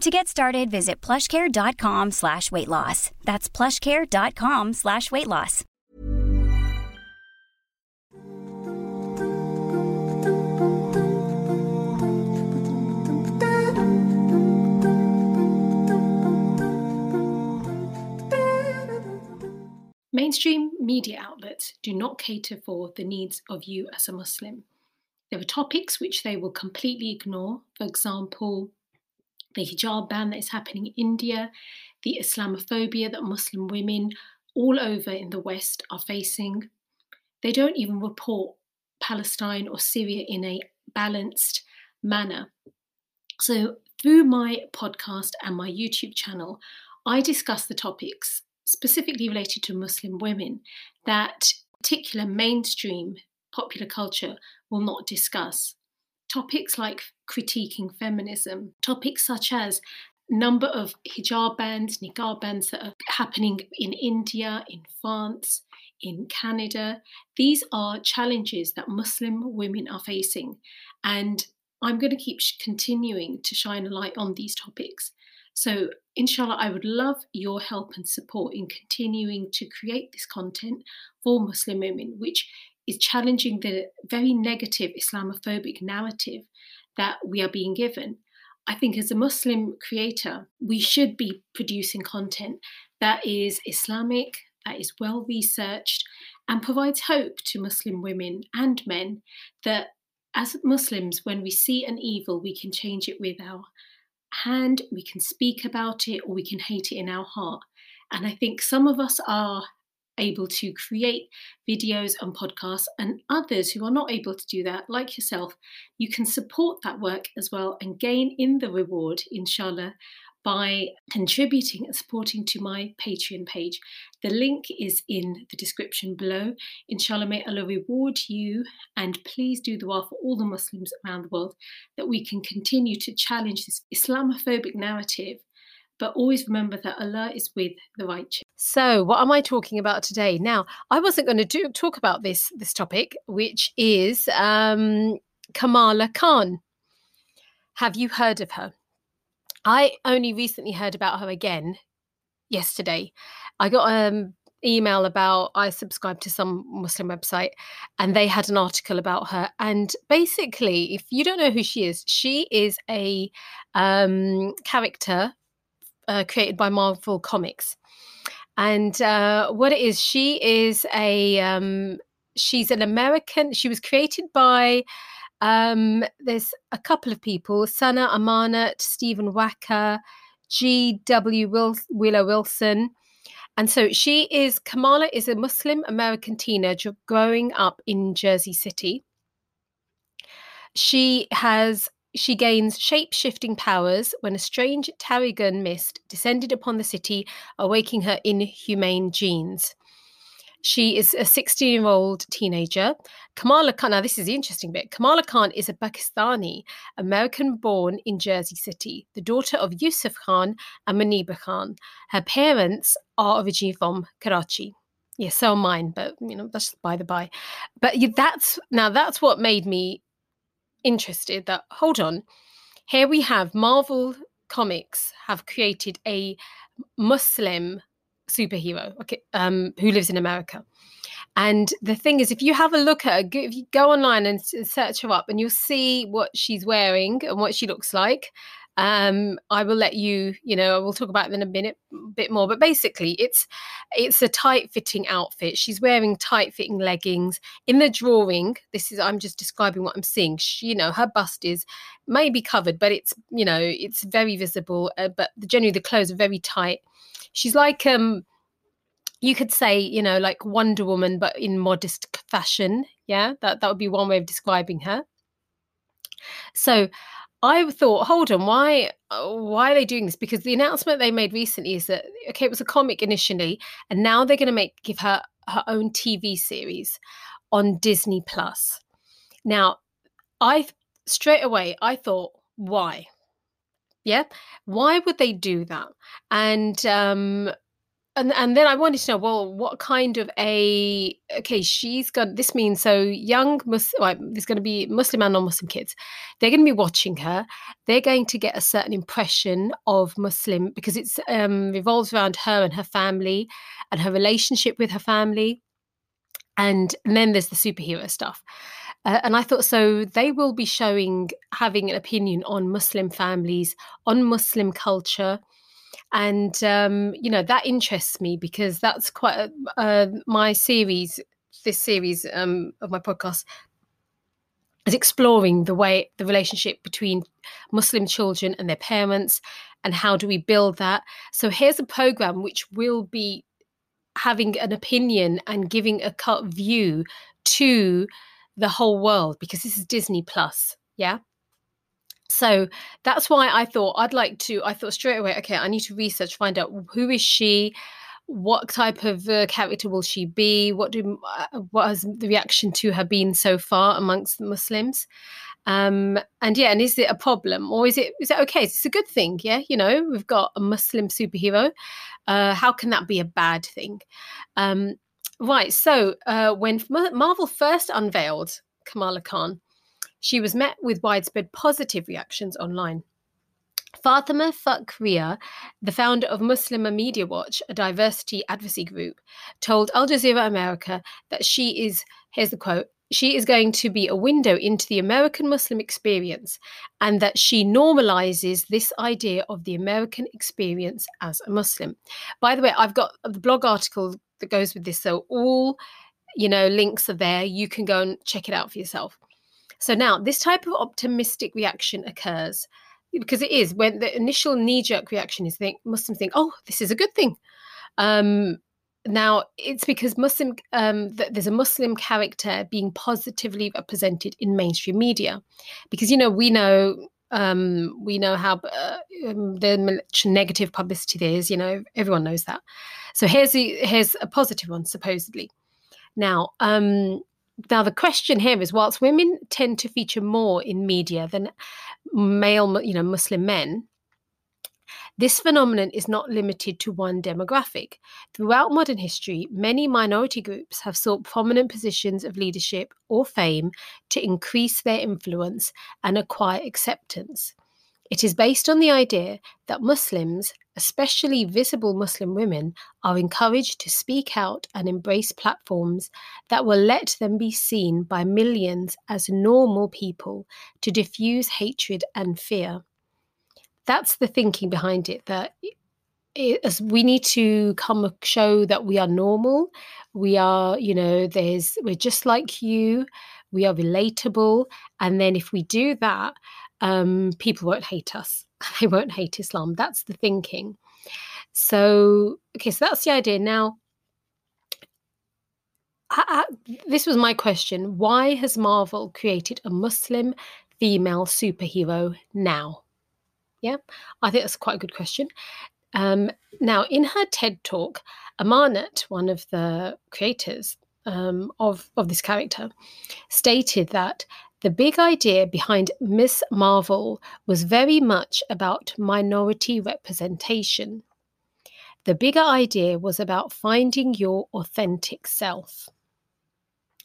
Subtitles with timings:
[0.00, 3.10] To get started, visit plushcare.com slash weight loss.
[3.24, 5.64] That's plushcare.com slash weight loss.
[20.14, 24.64] Mainstream media outlets do not cater for the needs of you as a Muslim.
[25.30, 27.62] There are topics which they will completely ignore.
[27.76, 28.70] For example,
[29.54, 31.50] the hijab ban that is happening in India,
[32.02, 34.10] the Islamophobia that Muslim women
[34.54, 36.70] all over in the West are facing.
[37.42, 38.56] They don't even report
[39.00, 40.60] Palestine or Syria in a
[40.94, 41.62] balanced
[42.02, 42.52] manner.
[43.40, 46.60] So, through my podcast and my YouTube channel,
[47.06, 50.60] I discuss the topics specifically related to Muslim women
[51.06, 53.16] that particular mainstream
[53.52, 54.36] popular culture
[54.70, 55.74] will not discuss.
[56.32, 59.80] Topics like critiquing feminism, topics such as
[60.28, 65.62] number of hijab bans, niqab bans that are happening in India, in France,
[66.00, 67.02] in Canada.
[67.36, 70.56] These are challenges that Muslim women are facing.
[71.04, 71.46] And
[71.82, 75.12] I'm going to keep continuing to shine a light on these topics.
[75.54, 80.82] So, inshallah, I would love your help and support in continuing to create this content
[81.22, 82.48] for Muslim women, which
[82.86, 86.42] is challenging the very negative Islamophobic narrative
[86.96, 88.18] that we are being given.
[88.66, 92.60] I think as a Muslim creator, we should be producing content
[93.00, 96.04] that is Islamic, that is well researched,
[96.48, 99.22] and provides hope to Muslim women and men
[99.64, 99.88] that
[100.34, 103.64] as Muslims, when we see an evil, we can change it with our
[104.44, 107.62] hand, we can speak about it, or we can hate it in our heart.
[108.12, 109.64] And I think some of us are
[110.18, 111.28] able to create
[111.68, 115.54] videos and podcasts, and others who are not able to do that, like yourself,
[115.98, 119.94] you can support that work as well and gain in the reward, inshallah,
[120.44, 123.78] by contributing and supporting to my Patreon page.
[124.22, 126.54] The link is in the description below.
[126.88, 128.64] Inshallah, may Allah reward you
[128.96, 131.54] and please do the dua for all the Muslims around the world
[131.96, 135.38] that we can continue to challenge this Islamophobic narrative.
[135.98, 138.42] But always remember that Allah is with the righteous.
[138.64, 140.38] So, what am I talking about today?
[140.38, 145.18] Now, I wasn't going to do, talk about this this topic, which is um,
[145.52, 146.60] Kamala Khan.
[147.74, 148.72] Have you heard of her?
[149.64, 151.74] I only recently heard about her again
[152.50, 153.10] yesterday.
[153.58, 154.34] I got an um,
[154.64, 157.50] email about I subscribed to some Muslim website
[157.98, 159.50] and they had an article about her.
[159.58, 163.28] And basically, if you don't know who she is, she is a
[163.74, 165.32] um, character
[166.06, 167.76] uh, created by Marvel Comics.
[168.56, 171.98] And uh, what it is, she is a um,
[172.36, 173.52] she's an American.
[173.52, 174.82] She was created by
[175.40, 179.98] um, there's a couple of people: Sana Amanat, Stephen Wacker,
[180.48, 181.48] G.W.
[181.48, 182.90] Wil- Wheeler Wilson.
[183.56, 189.04] And so she is, Kamala is a Muslim American teenager growing up in Jersey City.
[190.74, 196.84] She has she gains shape shifting powers when a strange Terrigen mist descended upon the
[196.84, 197.26] city,
[197.58, 199.74] awaking her inhumane genes.
[200.64, 202.94] She is a 16 year old teenager.
[203.34, 204.92] Kamala Khan, now this is the interesting bit.
[204.92, 206.62] Kamala Khan is a Pakistani
[206.98, 210.54] American born in Jersey City, the daughter of Yusuf Khan
[210.86, 211.74] and Muniba Khan.
[212.10, 214.72] Her parents are originally from Karachi.
[215.18, 217.28] Yeah, so are mine, but you know that's by the by.
[217.80, 220.00] But that's now that's what made me
[220.84, 221.46] interested.
[221.46, 222.22] That hold on,
[222.86, 224.14] here we have Marvel
[224.48, 226.36] Comics have created a
[226.98, 227.80] Muslim
[228.30, 230.64] superhero, okay, um, who lives in America.
[231.36, 234.26] And the thing is, if you have a look at her, if you go online
[234.26, 238.32] and search her up, and you'll see what she's wearing and what she looks like.
[238.78, 241.76] Um, I will let you, you know, we'll talk about it in a minute,
[242.14, 242.48] bit more.
[242.48, 243.46] But basically, it's
[243.96, 245.58] it's a tight fitting outfit.
[245.58, 247.38] She's wearing tight fitting leggings.
[247.66, 250.38] In the drawing, this is I'm just describing what I'm seeing.
[250.38, 251.66] She, you know, her bust is
[252.06, 254.90] maybe covered, but it's you know it's very visible.
[254.96, 256.80] Uh, but generally, the clothes are very tight.
[257.32, 258.24] She's like um
[259.20, 262.84] you could say, you know, like Wonder Woman, but in modest fashion.
[263.06, 265.04] Yeah, that, that would be one way of describing her.
[266.54, 266.88] So
[267.42, 270.16] I thought, hold on, why why are they doing this?
[270.16, 273.60] Because the announcement they made recently is that okay, it was a comic initially,
[273.90, 277.00] and now they're going to make give her her own TV series
[277.50, 278.80] on Disney Plus.
[279.44, 279.78] Now,
[280.40, 280.66] I
[281.06, 283.06] straight away I thought, why?
[284.04, 284.24] Yeah,
[284.64, 285.88] why would they do that?
[286.30, 287.50] And um,
[288.14, 291.62] and and then I wanted to know, well, what kind of a okay?
[291.62, 294.32] She's got this means so young Muslim.
[294.34, 295.96] there's going to be Muslim and non-Muslim kids.
[296.38, 297.46] They're going to be watching her.
[297.86, 302.62] They're going to get a certain impression of Muslim because it's um, revolves around her
[302.62, 303.48] and her family
[303.90, 305.62] and her relationship with her family,
[306.58, 308.42] and, and then there's the superhero stuff.
[309.04, 313.74] Uh, and I thought so they will be showing having an opinion on Muslim families,
[314.06, 315.40] on Muslim culture
[316.12, 319.50] and um, you know that interests me because that's quite a,
[319.80, 321.18] uh, my series.
[321.64, 323.44] This series um, of my podcast
[324.86, 327.22] is exploring the way the relationship between
[327.72, 329.40] Muslim children and their parents,
[329.84, 331.02] and how do we build that.
[331.32, 333.44] So here's a program which will be
[334.18, 337.04] having an opinion and giving a cut view
[337.44, 338.06] to
[338.56, 340.76] the whole world because this is Disney Plus.
[340.96, 341.18] Yeah.
[342.32, 342.68] So
[343.02, 344.62] that's why I thought I'd like to.
[344.64, 347.74] I thought straight away, okay, I need to research, find out who is she,
[348.26, 352.72] what type of uh, character will she be, what do uh, what has the reaction
[352.72, 355.06] to her been so far amongst the Muslims,
[355.66, 358.64] um, and yeah, and is it a problem or is it is it okay?
[358.64, 359.60] It's a good thing, yeah.
[359.68, 361.72] You know, we've got a Muslim superhero.
[362.26, 364.00] Uh, how can that be a bad thing?
[364.56, 364.94] Um,
[365.40, 365.72] right.
[365.72, 369.60] So uh, when Marvel first unveiled Kamala Khan
[370.22, 373.02] she was met with widespread positive reactions online.
[374.02, 375.36] Fatima Fakriya,
[375.82, 379.20] the founder of Muslim Media Watch, a diversity advocacy group,
[379.60, 384.06] told Al Jazeera America that she is, here's the quote, she is going to be
[384.06, 386.58] a window into the American Muslim experience
[387.00, 391.96] and that she normalizes this idea of the American experience as a Muslim.
[392.40, 394.98] By the way, I've got the blog article that goes with this.
[394.98, 395.76] So all,
[396.36, 397.44] you know, links are there.
[397.44, 399.18] You can go and check it out for yourself.
[399.82, 402.68] So now this type of optimistic reaction occurs
[403.10, 406.92] because it is when the initial knee-jerk reaction is think Muslims think, oh, this is
[406.92, 407.34] a good thing.
[407.98, 408.58] Um,
[409.06, 414.96] now it's because Muslim um, th- there's a Muslim character being positively represented in mainstream
[414.98, 415.42] media,
[415.90, 421.36] because you know we know um, we know how uh, um, the negative publicity there
[421.36, 421.50] is.
[421.50, 422.60] You know everyone knows that.
[423.14, 425.50] So here's the, here's a positive one supposedly.
[426.14, 427.20] Now um,
[427.70, 431.50] now the question here is whilst women tend to feature more in media than
[432.12, 433.86] male you know muslim men
[435.18, 437.94] this phenomenon is not limited to one demographic.
[438.34, 443.72] Throughout modern history, many minority groups have sought prominent positions of leadership or fame
[444.10, 447.52] to increase their influence and acquire acceptance.
[448.10, 449.38] It is based on the idea
[449.68, 456.10] that Muslims, especially visible Muslim women, are encouraged to speak out and embrace platforms
[456.48, 460.46] that will let them be seen by millions as normal people
[460.80, 462.82] to diffuse hatred and fear.
[463.86, 465.54] That's the thinking behind it, that
[466.64, 469.70] as we need to come show that we are normal
[470.14, 473.04] we are you know there's we're just like you
[473.50, 474.64] we are relatable
[474.98, 476.32] and then if we do that
[476.82, 478.44] um, people won't hate us.
[478.80, 479.74] They won't hate Islam.
[479.74, 480.76] That's the thinking.
[481.52, 483.38] So, okay, so that's the idea.
[483.38, 483.78] Now,
[486.10, 487.98] I, I, this was my question.
[487.98, 490.34] Why has Marvel created a Muslim
[490.78, 492.82] female superhero now?
[493.60, 493.76] Yeah,
[494.22, 495.28] I think that's quite a good question.
[495.94, 498.02] Um, now, in her TED talk,
[498.40, 500.76] Amanat, one of the creators
[501.06, 502.70] um, of, of this character,
[503.28, 504.24] stated that
[504.62, 511.02] the big idea behind Miss Marvel was very much about minority representation.
[512.04, 515.88] The bigger idea was about finding your authentic self.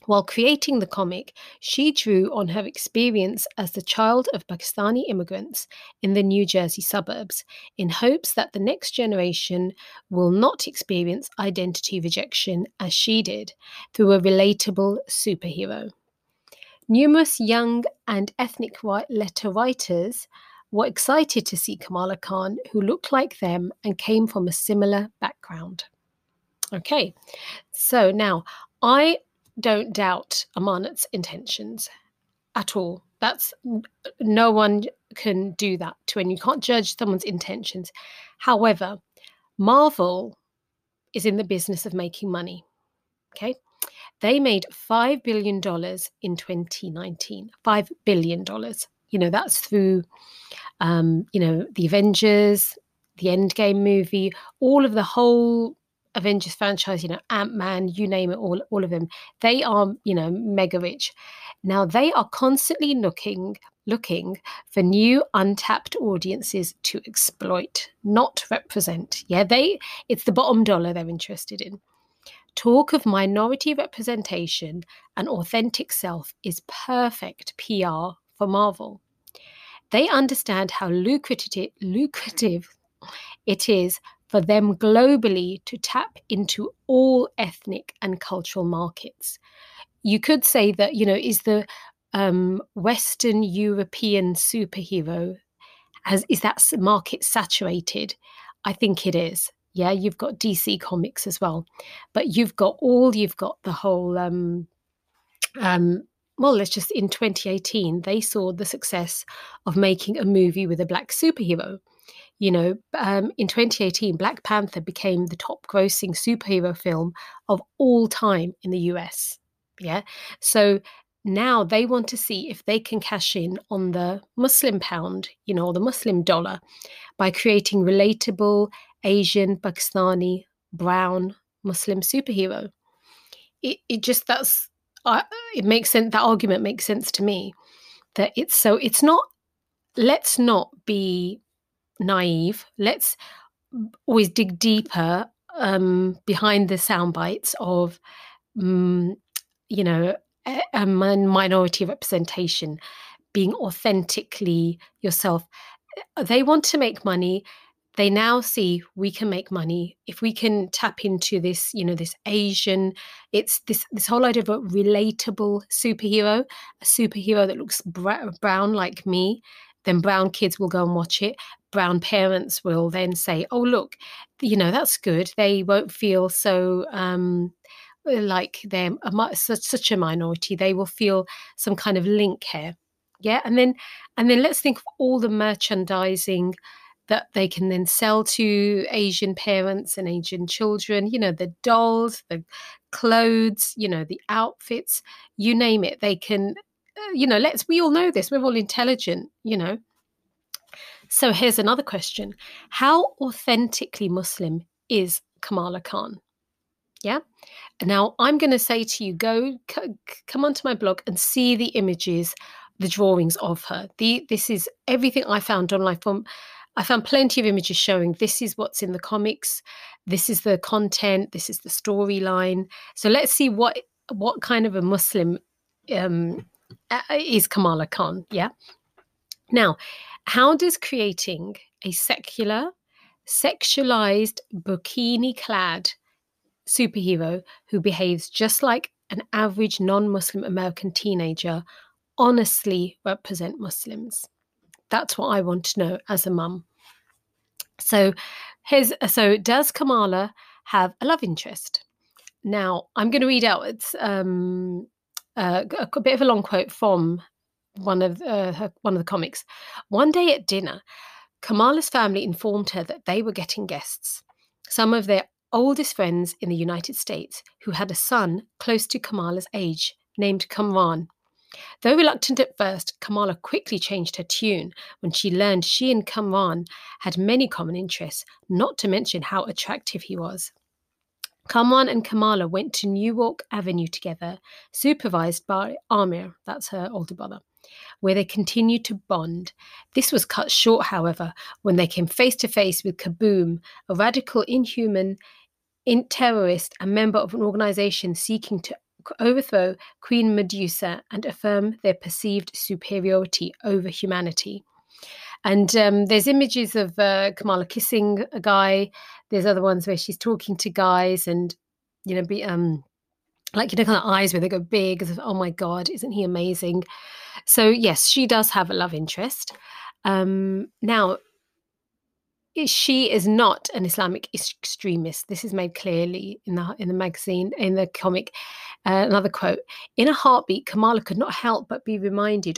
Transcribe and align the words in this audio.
While 0.06 0.24
creating 0.24 0.80
the 0.80 0.88
comic, 0.88 1.34
she 1.60 1.92
drew 1.92 2.32
on 2.32 2.50
her 2.50 2.66
experience 2.66 3.48
as 3.58 3.72
the 3.72 3.82
child 3.82 4.30
of 4.36 4.46
Pakistani 4.46 5.06
immigrants 5.10 5.68
in 6.04 6.14
the 6.14 6.24
New 6.24 6.46
Jersey 6.46 6.84
suburbs 6.84 7.44
in 7.76 7.90
hopes 7.90 8.34
that 8.34 8.54
the 8.54 8.60
next 8.60 8.92
generation 8.92 9.74
will 10.12 10.32
not 10.32 10.68
experience 10.68 11.28
identity 11.40 12.00
rejection 12.00 12.68
as 12.80 12.94
she 12.94 13.24
did 13.24 13.54
through 13.94 14.12
a 14.12 14.22
relatable 14.22 15.00
superhero. 15.10 15.92
Numerous 16.90 17.40
young 17.40 17.84
and 18.08 18.32
ethnic 18.40 18.78
letter 18.84 19.50
writers 19.50 20.28
were 20.72 20.86
excited 20.86 21.46
to 21.46 21.58
see 21.58 21.76
Kamala 21.76 22.18
Khan, 22.18 22.58
who 22.72 22.82
looked 22.82 23.12
like 23.12 23.40
them 23.40 23.72
and 23.84 23.98
came 23.98 24.28
from 24.28 24.48
a 24.48 24.54
similar 24.54 25.10
background. 25.20 25.86
Okay, 26.74 27.14
so 27.72 28.12
now 28.12 28.44
I 28.82 29.18
don't 29.60 29.94
doubt 29.94 30.46
Amanat's 30.56 31.08
intentions 31.14 31.90
at 32.56 32.76
all. 32.76 33.04
That's 33.20 33.54
no 34.20 34.52
one 34.52 34.84
can 35.16 35.52
do 35.54 35.78
that 35.78 35.96
to 36.08 36.20
and 36.20 36.32
you 36.32 36.38
can't 36.38 36.64
judge 36.64 36.98
someone's 36.98 37.24
intentions. 37.24 37.92
However, 38.38 38.98
Marvel 39.58 40.38
is 41.14 41.26
in 41.26 41.38
the 41.38 41.44
business 41.44 41.86
of 41.86 41.94
making 41.94 42.30
money. 42.30 42.64
Okay. 43.36 43.56
They 44.22 44.40
made 44.40 44.66
$5 44.72 45.24
billion 45.24 45.58
in 45.58 46.36
2019. 46.36 47.52
$5 47.66 47.92
billion. 48.06 48.46
You 49.10 49.20
know, 49.20 49.30
that's 49.30 49.60
through, 49.60 50.04
um, 50.80 51.26
you 51.34 51.40
know, 51.40 51.66
the 51.76 51.86
Avengers, 51.86 52.78
the 53.18 53.28
Endgame 53.28 53.84
movie, 53.84 54.32
all 54.60 54.86
of 54.86 54.94
the 54.94 55.04
whole 55.04 55.76
Avengers 56.16 56.56
franchise, 56.56 57.04
you 57.04 57.10
know, 57.10 57.20
Ant 57.30 57.54
Man, 57.54 57.88
you 57.90 58.08
name 58.08 58.32
it, 58.32 58.38
all, 58.38 58.62
all 58.72 58.84
of 58.84 58.90
them, 58.90 59.08
they 59.42 59.64
are, 59.64 59.94
you 60.04 60.16
know, 60.16 60.32
mega 60.32 60.80
rich. 60.80 61.14
Now 61.64 61.86
they 61.86 62.12
are 62.14 62.28
constantly 62.30 62.96
looking, 62.96 63.58
looking 63.86 64.38
for 64.72 64.82
new 64.82 65.24
untapped 65.36 65.96
audiences 65.98 66.74
to 66.84 67.02
exploit, 67.06 67.90
not 68.04 68.44
represent. 68.50 69.24
Yeah, 69.28 69.44
they 69.44 69.80
it's 70.10 70.24
the 70.24 70.32
bottom 70.32 70.64
dollar 70.64 70.92
they're 70.94 71.08
interested 71.08 71.62
in. 71.62 71.80
Talk 72.58 72.92
of 72.92 73.06
minority 73.06 73.76
representation 73.76 74.84
and 75.16 75.30
authentic 75.30 75.94
self 75.94 76.34
is 76.42 76.64
perfect 76.68 77.56
PR 77.58 78.18
for 78.36 78.48
Marvel. 78.48 79.00
They 79.92 80.10
understand 80.10 80.72
how 80.72 80.90
lucrative, 80.90 81.70
it 83.46 83.70
is 83.70 84.00
for 84.28 84.42
them 84.42 84.76
globally 84.76 85.64
to 85.66 85.78
tap 85.78 86.18
into 86.30 86.72
all 86.88 87.30
ethnic 87.38 87.94
and 88.02 88.20
cultural 88.20 88.66
markets. 88.66 89.38
You 90.02 90.20
could 90.20 90.44
say 90.44 90.72
that, 90.72 90.96
you 90.96 91.06
know, 91.06 91.14
is 91.16 91.44
the 91.44 91.64
um, 92.14 92.64
Western 92.74 93.44
European 93.44 94.34
superhero, 94.34 95.38
has, 96.06 96.26
is 96.28 96.40
that 96.42 96.64
market 96.80 97.24
saturated? 97.24 98.16
I 98.66 98.74
think 98.74 99.06
it 99.06 99.14
is. 99.14 99.52
Yeah, 99.78 99.92
you've 99.92 100.18
got 100.18 100.40
DC 100.40 100.80
Comics 100.80 101.28
as 101.28 101.40
well, 101.40 101.66
but 102.14 102.36
you've 102.36 102.56
got 102.56 102.78
all, 102.80 103.16
you've 103.16 103.38
got 103.38 103.58
the 103.64 103.72
whole, 103.72 104.18
um, 104.18 104.68
um, 105.60 106.04
well, 106.38 106.56
let's 106.56 106.70
just 106.70 106.92
in 106.92 107.10
2018, 107.10 108.02
they 108.02 108.22
saw 108.22 108.52
the 108.52 108.66
success 108.66 109.26
of 109.66 109.76
making 109.76 110.18
a 110.18 110.26
movie 110.26 110.68
with 110.68 110.80
a 110.80 110.86
black 110.86 111.10
superhero 111.10 111.80
you 112.40 112.52
know, 112.52 112.76
um, 112.94 113.32
in 113.38 113.48
2018, 113.48 114.16
Black 114.16 114.44
Panther 114.44 114.82
became 114.82 115.26
the 115.26 115.36
top 115.36 115.66
grossing 115.68 116.12
superhero 116.12 116.78
film 116.78 117.14
of 117.50 117.62
all 117.78 118.08
time 118.08 118.54
in 118.62 118.72
the 118.72 118.80
US. 118.92 119.40
Yeah. 119.80 120.02
So 120.40 120.80
now 121.26 121.64
they 121.64 121.86
want 121.86 122.08
to 122.10 122.18
see 122.18 122.50
if 122.50 122.64
they 122.66 122.80
can 122.80 123.00
cash 123.00 123.36
in 123.36 123.60
on 123.72 123.92
the 123.92 124.22
Muslim 124.36 124.80
pound, 124.80 125.30
you 125.46 125.54
know, 125.56 125.72
the 125.72 125.80
Muslim 125.80 126.24
dollar 126.24 126.60
by 127.18 127.32
creating 127.32 127.82
relatable 127.84 128.70
Asian, 129.08 129.58
Pakistani, 129.58 130.44
brown 130.74 131.34
Muslim 131.64 132.02
superhero. 132.02 132.70
It, 133.62 133.78
it 133.90 134.04
just, 134.04 134.28
that's, 134.28 134.70
uh, 135.06 135.24
it 135.56 135.66
makes 135.66 135.90
sense. 135.90 136.12
That 136.12 136.22
argument 136.22 136.62
makes 136.62 136.86
sense 136.86 137.12
to 137.14 137.24
me 137.24 137.54
that 138.16 138.32
it's 138.36 138.56
so, 138.56 138.76
it's 138.76 139.02
not, 139.02 139.24
let's 139.96 140.38
not 140.38 140.70
be 140.86 141.40
naive. 142.00 142.66
Let's 142.78 143.18
always 144.06 144.30
dig 144.30 144.60
deeper 144.60 145.30
um, 145.58 146.18
behind 146.26 146.70
the 146.70 146.78
sound 146.78 147.14
bites 147.14 147.56
of, 147.60 148.00
um, 148.62 149.16
you 149.70 149.84
know, 149.84 150.16
a, 150.46 150.62
a 150.74 150.86
minority 150.86 151.86
representation, 151.86 152.78
being 153.34 153.54
authentically 153.56 154.80
yourself. 155.02 155.48
They 156.22 156.44
want 156.44 156.64
to 156.66 156.78
make 156.78 157.06
money. 157.06 157.44
They 157.98 158.10
now 158.10 158.42
see 158.42 158.84
we 158.96 159.12
can 159.12 159.30
make 159.30 159.52
money 159.52 159.98
if 160.08 160.22
we 160.22 160.32
can 160.32 160.70
tap 160.70 161.04
into 161.04 161.40
this, 161.40 161.72
you 161.74 161.84
know, 161.84 161.96
this 161.96 162.16
Asian. 162.26 162.94
It's 163.34 163.60
this 163.68 163.86
this 163.92 164.08
whole 164.08 164.24
idea 164.24 164.44
of 164.44 164.50
a 164.50 164.60
relatable 164.60 165.64
superhero, 165.70 166.46
a 166.82 166.86
superhero 166.86 167.46
that 167.48 167.58
looks 167.58 167.82
brown 167.82 168.74
like 168.74 169.06
me 169.06 169.42
then 169.88 170.02
brown 170.02 170.30
kids 170.30 170.60
will 170.60 170.68
go 170.68 170.84
and 170.84 170.94
watch 170.94 171.22
it. 171.22 171.38
Brown 171.72 172.02
parents 172.02 172.62
will 172.64 172.90
then 172.90 173.16
say, 173.16 173.48
oh, 173.52 173.62
look, 173.62 173.96
you 174.42 174.58
know, 174.58 174.70
that's 174.70 174.98
good. 174.98 175.32
They 175.38 175.64
won't 175.64 175.92
feel 175.92 176.30
so. 176.30 176.86
Um, 176.92 177.54
like 178.06 178.62
they're 178.64 178.92
a, 179.04 179.36
such, 179.36 179.64
such 179.64 179.92
a 179.92 179.98
minority 179.98 180.56
they 180.56 180.74
will 180.74 180.86
feel 180.86 181.26
some 181.58 181.76
kind 181.76 181.98
of 181.98 182.06
link 182.06 182.42
here 182.46 182.74
yeah 183.20 183.42
and 183.44 183.58
then 183.58 183.74
and 184.16 184.30
then 184.30 184.42
let's 184.42 184.62
think 184.62 184.78
of 184.78 184.84
all 184.98 185.20
the 185.20 185.28
merchandising 185.28 186.54
that 187.08 187.28
they 187.34 187.48
can 187.48 187.70
then 187.70 187.86
sell 187.86 188.24
to 188.24 188.86
asian 188.90 189.34
parents 189.36 189.98
and 189.98 190.08
asian 190.08 190.48
children 190.48 191.08
you 191.08 191.20
know 191.20 191.32
the 191.32 191.54
dolls 191.64 192.24
the 192.30 192.44
clothes 192.92 193.74
you 193.76 193.88
know 193.88 194.04
the 194.04 194.20
outfits 194.30 195.02
you 195.38 195.54
name 195.54 195.84
it 195.84 196.00
they 196.00 196.16
can 196.16 196.54
uh, 196.98 197.12
you 197.14 197.28
know, 197.28 197.38
let's, 197.38 197.68
we 197.68 197.82
all 197.82 197.92
know 197.92 198.12
this, 198.12 198.32
we're 198.32 198.42
all 198.44 198.56
intelligent, 198.56 199.30
you 199.44 199.58
know. 199.58 199.78
So 201.10 201.32
here's 201.32 201.60
another 201.60 201.84
question 201.84 202.34
How 202.70 203.14
authentically 203.22 204.10
Muslim 204.10 204.66
is 204.90 205.22
Kamala 205.42 205.82
Khan? 205.82 206.20
Yeah. 207.04 207.20
Now 207.84 208.16
I'm 208.20 208.38
going 208.38 208.52
to 208.52 208.60
say 208.60 208.84
to 208.84 209.06
you, 209.06 209.14
go 209.14 209.58
c- 209.70 209.96
come 210.28 210.44
onto 210.44 210.62
my 210.66 210.74
blog 210.74 211.02
and 211.08 211.20
see 211.20 211.56
the 211.56 211.68
images, 211.68 212.34
the 212.80 212.88
drawings 212.88 213.36
of 213.38 213.64
her. 213.66 213.88
The 214.00 214.26
this 214.30 214.50
is 214.50 214.70
everything 214.88 215.24
I 215.26 215.40
found 215.40 215.72
online 215.72 215.98
from. 215.98 216.26
I 216.78 216.84
found 216.84 217.06
plenty 217.06 217.42
of 217.42 217.48
images 217.48 217.76
showing 217.76 218.14
this 218.14 218.40
is 218.40 218.56
what's 218.56 218.84
in 218.84 218.92
the 218.92 219.00
comics, 219.00 219.64
this 220.06 220.30
is 220.30 220.42
the 220.42 220.60
content, 220.60 221.32
this 221.32 221.50
is 221.50 221.60
the 221.60 221.70
storyline. 221.70 222.68
So 222.94 223.10
let's 223.10 223.34
see 223.34 223.50
what 223.50 223.80
what 224.14 224.42
kind 224.42 224.68
of 224.68 224.76
a 224.76 224.82
Muslim 224.84 225.40
um, 225.92 226.46
is 227.12 227.48
Kamala 227.48 227.88
Khan. 227.88 228.26
Yeah. 228.32 228.50
Now, 229.52 229.78
how 230.26 230.56
does 230.56 230.78
creating 230.78 231.56
a 231.84 231.92
secular, 231.92 232.72
sexualized, 233.28 234.40
bikini 234.54 235.36
clad 235.36 235.92
superhero 236.68 237.42
who 237.70 237.82
behaves 237.82 238.30
just 238.30 238.62
like 238.62 238.92
an 239.10 239.24
average 239.34 239.80
non 239.80 240.10
Muslim 240.10 240.44
American 240.44 240.92
teenager 240.92 241.64
honestly 242.20 243.00
represent 243.04 243.60
Muslims? 243.60 244.28
That's 244.90 245.18
what 245.18 245.30
I 245.30 245.42
want 245.42 245.66
to 245.66 245.80
know 245.80 245.98
as 246.08 246.28
a 246.28 246.32
mum. 246.32 246.66
So, 247.80 248.14
his, 248.66 248.94
so 249.08 249.38
does 249.38 249.72
Kamala 249.72 250.34
have 250.66 250.94
a 251.02 251.06
love 251.06 251.24
interest? 251.24 251.86
Now, 252.44 252.88
I'm 252.96 253.12
going 253.12 253.22
to 253.22 253.28
read 253.28 253.44
out 253.44 253.68
it's 253.68 253.96
um, 254.00 254.88
uh, 255.36 255.66
a, 255.94 256.00
bit 256.00 256.14
of 256.14 256.22
a 256.22 256.26
long 256.26 256.44
quote 256.44 256.72
from 256.72 257.22
one 257.76 258.02
of 258.02 258.22
uh, 258.22 258.54
her, 258.54 258.72
one 258.82 258.94
of 258.94 259.00
the 259.00 259.06
comics. 259.06 259.44
One 259.90 260.12
day 260.12 260.34
at 260.34 260.48
dinner, 260.48 260.82
Kamala's 261.42 261.90
family 261.90 262.24
informed 262.24 262.72
her 262.72 262.84
that 262.84 263.06
they 263.06 263.22
were 263.22 263.32
getting 263.32 263.68
guests, 263.68 264.24
some 264.70 264.94
of 264.94 265.08
their 265.08 265.26
oldest 265.54 265.96
friends 265.96 266.36
in 266.42 266.50
the 266.50 266.56
United 266.56 266.96
States, 266.96 267.44
who 267.64 267.72
had 267.72 267.92
a 267.92 267.96
son 267.96 268.44
close 268.60 268.88
to 268.88 269.00
Kamala's 269.00 269.48
age, 269.54 269.96
named 270.18 270.50
Kamran. 270.50 271.08
Though 271.82 271.96
reluctant 271.96 272.40
at 272.40 272.58
first, 272.58 273.00
Kamala 273.00 273.36
quickly 273.36 273.80
changed 273.80 274.18
her 274.18 274.24
tune 274.24 274.74
when 275.00 275.12
she 275.12 275.32
learned 275.32 275.64
she 275.64 275.92
and 275.92 276.06
Kamran 276.06 276.66
had 277.00 277.18
many 277.18 277.48
common 277.48 277.76
interests, 277.76 278.26
not 278.50 278.78
to 278.80 278.88
mention 278.88 279.22
how 279.22 279.44
attractive 279.44 280.04
he 280.04 280.18
was. 280.18 280.52
Kamran 281.48 281.88
and 281.88 282.04
Kamala 282.04 282.48
went 282.48 282.74
to 282.74 282.88
Newark 282.88 283.44
Avenue 283.52 283.88
together, 283.88 284.38
supervised 284.74 285.48
by 285.48 285.78
Amir, 285.90 286.36
that's 286.46 286.68
her 286.70 286.90
older 286.92 287.16
brother. 287.16 287.40
where 288.00 288.14
they 288.14 288.26
continued 288.26 288.86
to 288.86 288.96
bond. 288.96 289.54
This 289.96 290.12
was 290.12 290.26
cut 290.26 290.52
short, 290.52 290.86
however, 290.86 291.34
when 291.64 291.76
they 291.76 291.88
came 291.88 292.08
face 292.08 292.36
to 292.38 292.48
face 292.48 292.84
with 292.84 292.98
Kaboom, 292.98 293.60
a 293.90 293.96
radical, 293.96 294.44
inhuman 294.44 295.18
in 295.86 296.08
terrorist 296.08 296.74
and 296.80 296.94
member 296.94 297.20
of 297.20 297.34
an 297.34 297.42
organization 297.42 298.16
seeking 298.16 298.60
to 298.60 298.76
overthrow 299.20 299.76
Queen 300.02 300.36
Medusa 300.36 301.02
and 301.12 301.26
affirm 301.26 301.78
their 301.84 301.94
perceived 301.94 302.52
superiority 302.56 303.54
over 303.64 303.90
humanity. 303.90 304.64
And 305.44 305.76
um, 305.76 306.06
there's 306.08 306.28
images 306.28 306.76
of 306.76 306.98
uh, 306.98 307.32
Kamala 307.36 307.66
kissing 307.66 308.26
a 308.32 308.40
guy. 308.40 308.92
There's 309.30 309.46
other 309.46 309.62
ones 309.62 309.88
where 309.88 309.98
she's 309.98 310.18
talking 310.18 310.58
to 310.58 310.70
guys 310.70 311.28
and, 311.28 311.56
you 312.06 312.16
know, 312.16 312.24
be 312.24 312.44
um, 312.44 312.84
like 313.54 313.72
you 313.72 313.78
know, 313.78 313.86
kind 313.86 313.98
of 313.98 314.10
eyes 314.10 314.34
where 314.34 314.40
they 314.40 314.50
go 314.50 314.60
big. 314.60 315.02
As 315.02 315.12
if, 315.12 315.20
oh 315.22 315.34
my 315.34 315.50
god, 315.50 315.90
isn't 315.90 316.12
he 316.12 316.24
amazing? 316.24 316.84
So 317.46 317.70
yes, 317.70 318.08
she 318.08 318.28
does 318.28 318.50
have 318.52 318.70
a 318.70 318.74
love 318.74 318.94
interest. 318.94 319.54
Um, 320.04 320.68
now, 320.82 321.18
she 322.66 323.12
is 323.12 323.28
not 323.28 323.70
an 323.76 323.86
Islamic 323.86 324.30
extremist. 324.34 325.28
This 325.28 325.46
is 325.46 325.54
made 325.54 325.76
clearly 325.76 326.42
in 326.46 326.56
the 326.56 326.76
in 326.80 326.88
the 326.88 326.94
magazine 326.94 327.52
in 327.58 327.76
the 327.76 327.88
comic. 327.88 328.34
Uh, 328.88 329.06
another 329.06 329.28
quote: 329.28 329.60
"In 329.98 330.08
a 330.08 330.14
heartbeat, 330.14 330.66
Kamala 330.66 331.02
could 331.02 331.18
not 331.18 331.34
help 331.34 331.68
but 331.68 331.84
be 331.84 332.00
reminded 332.00 332.58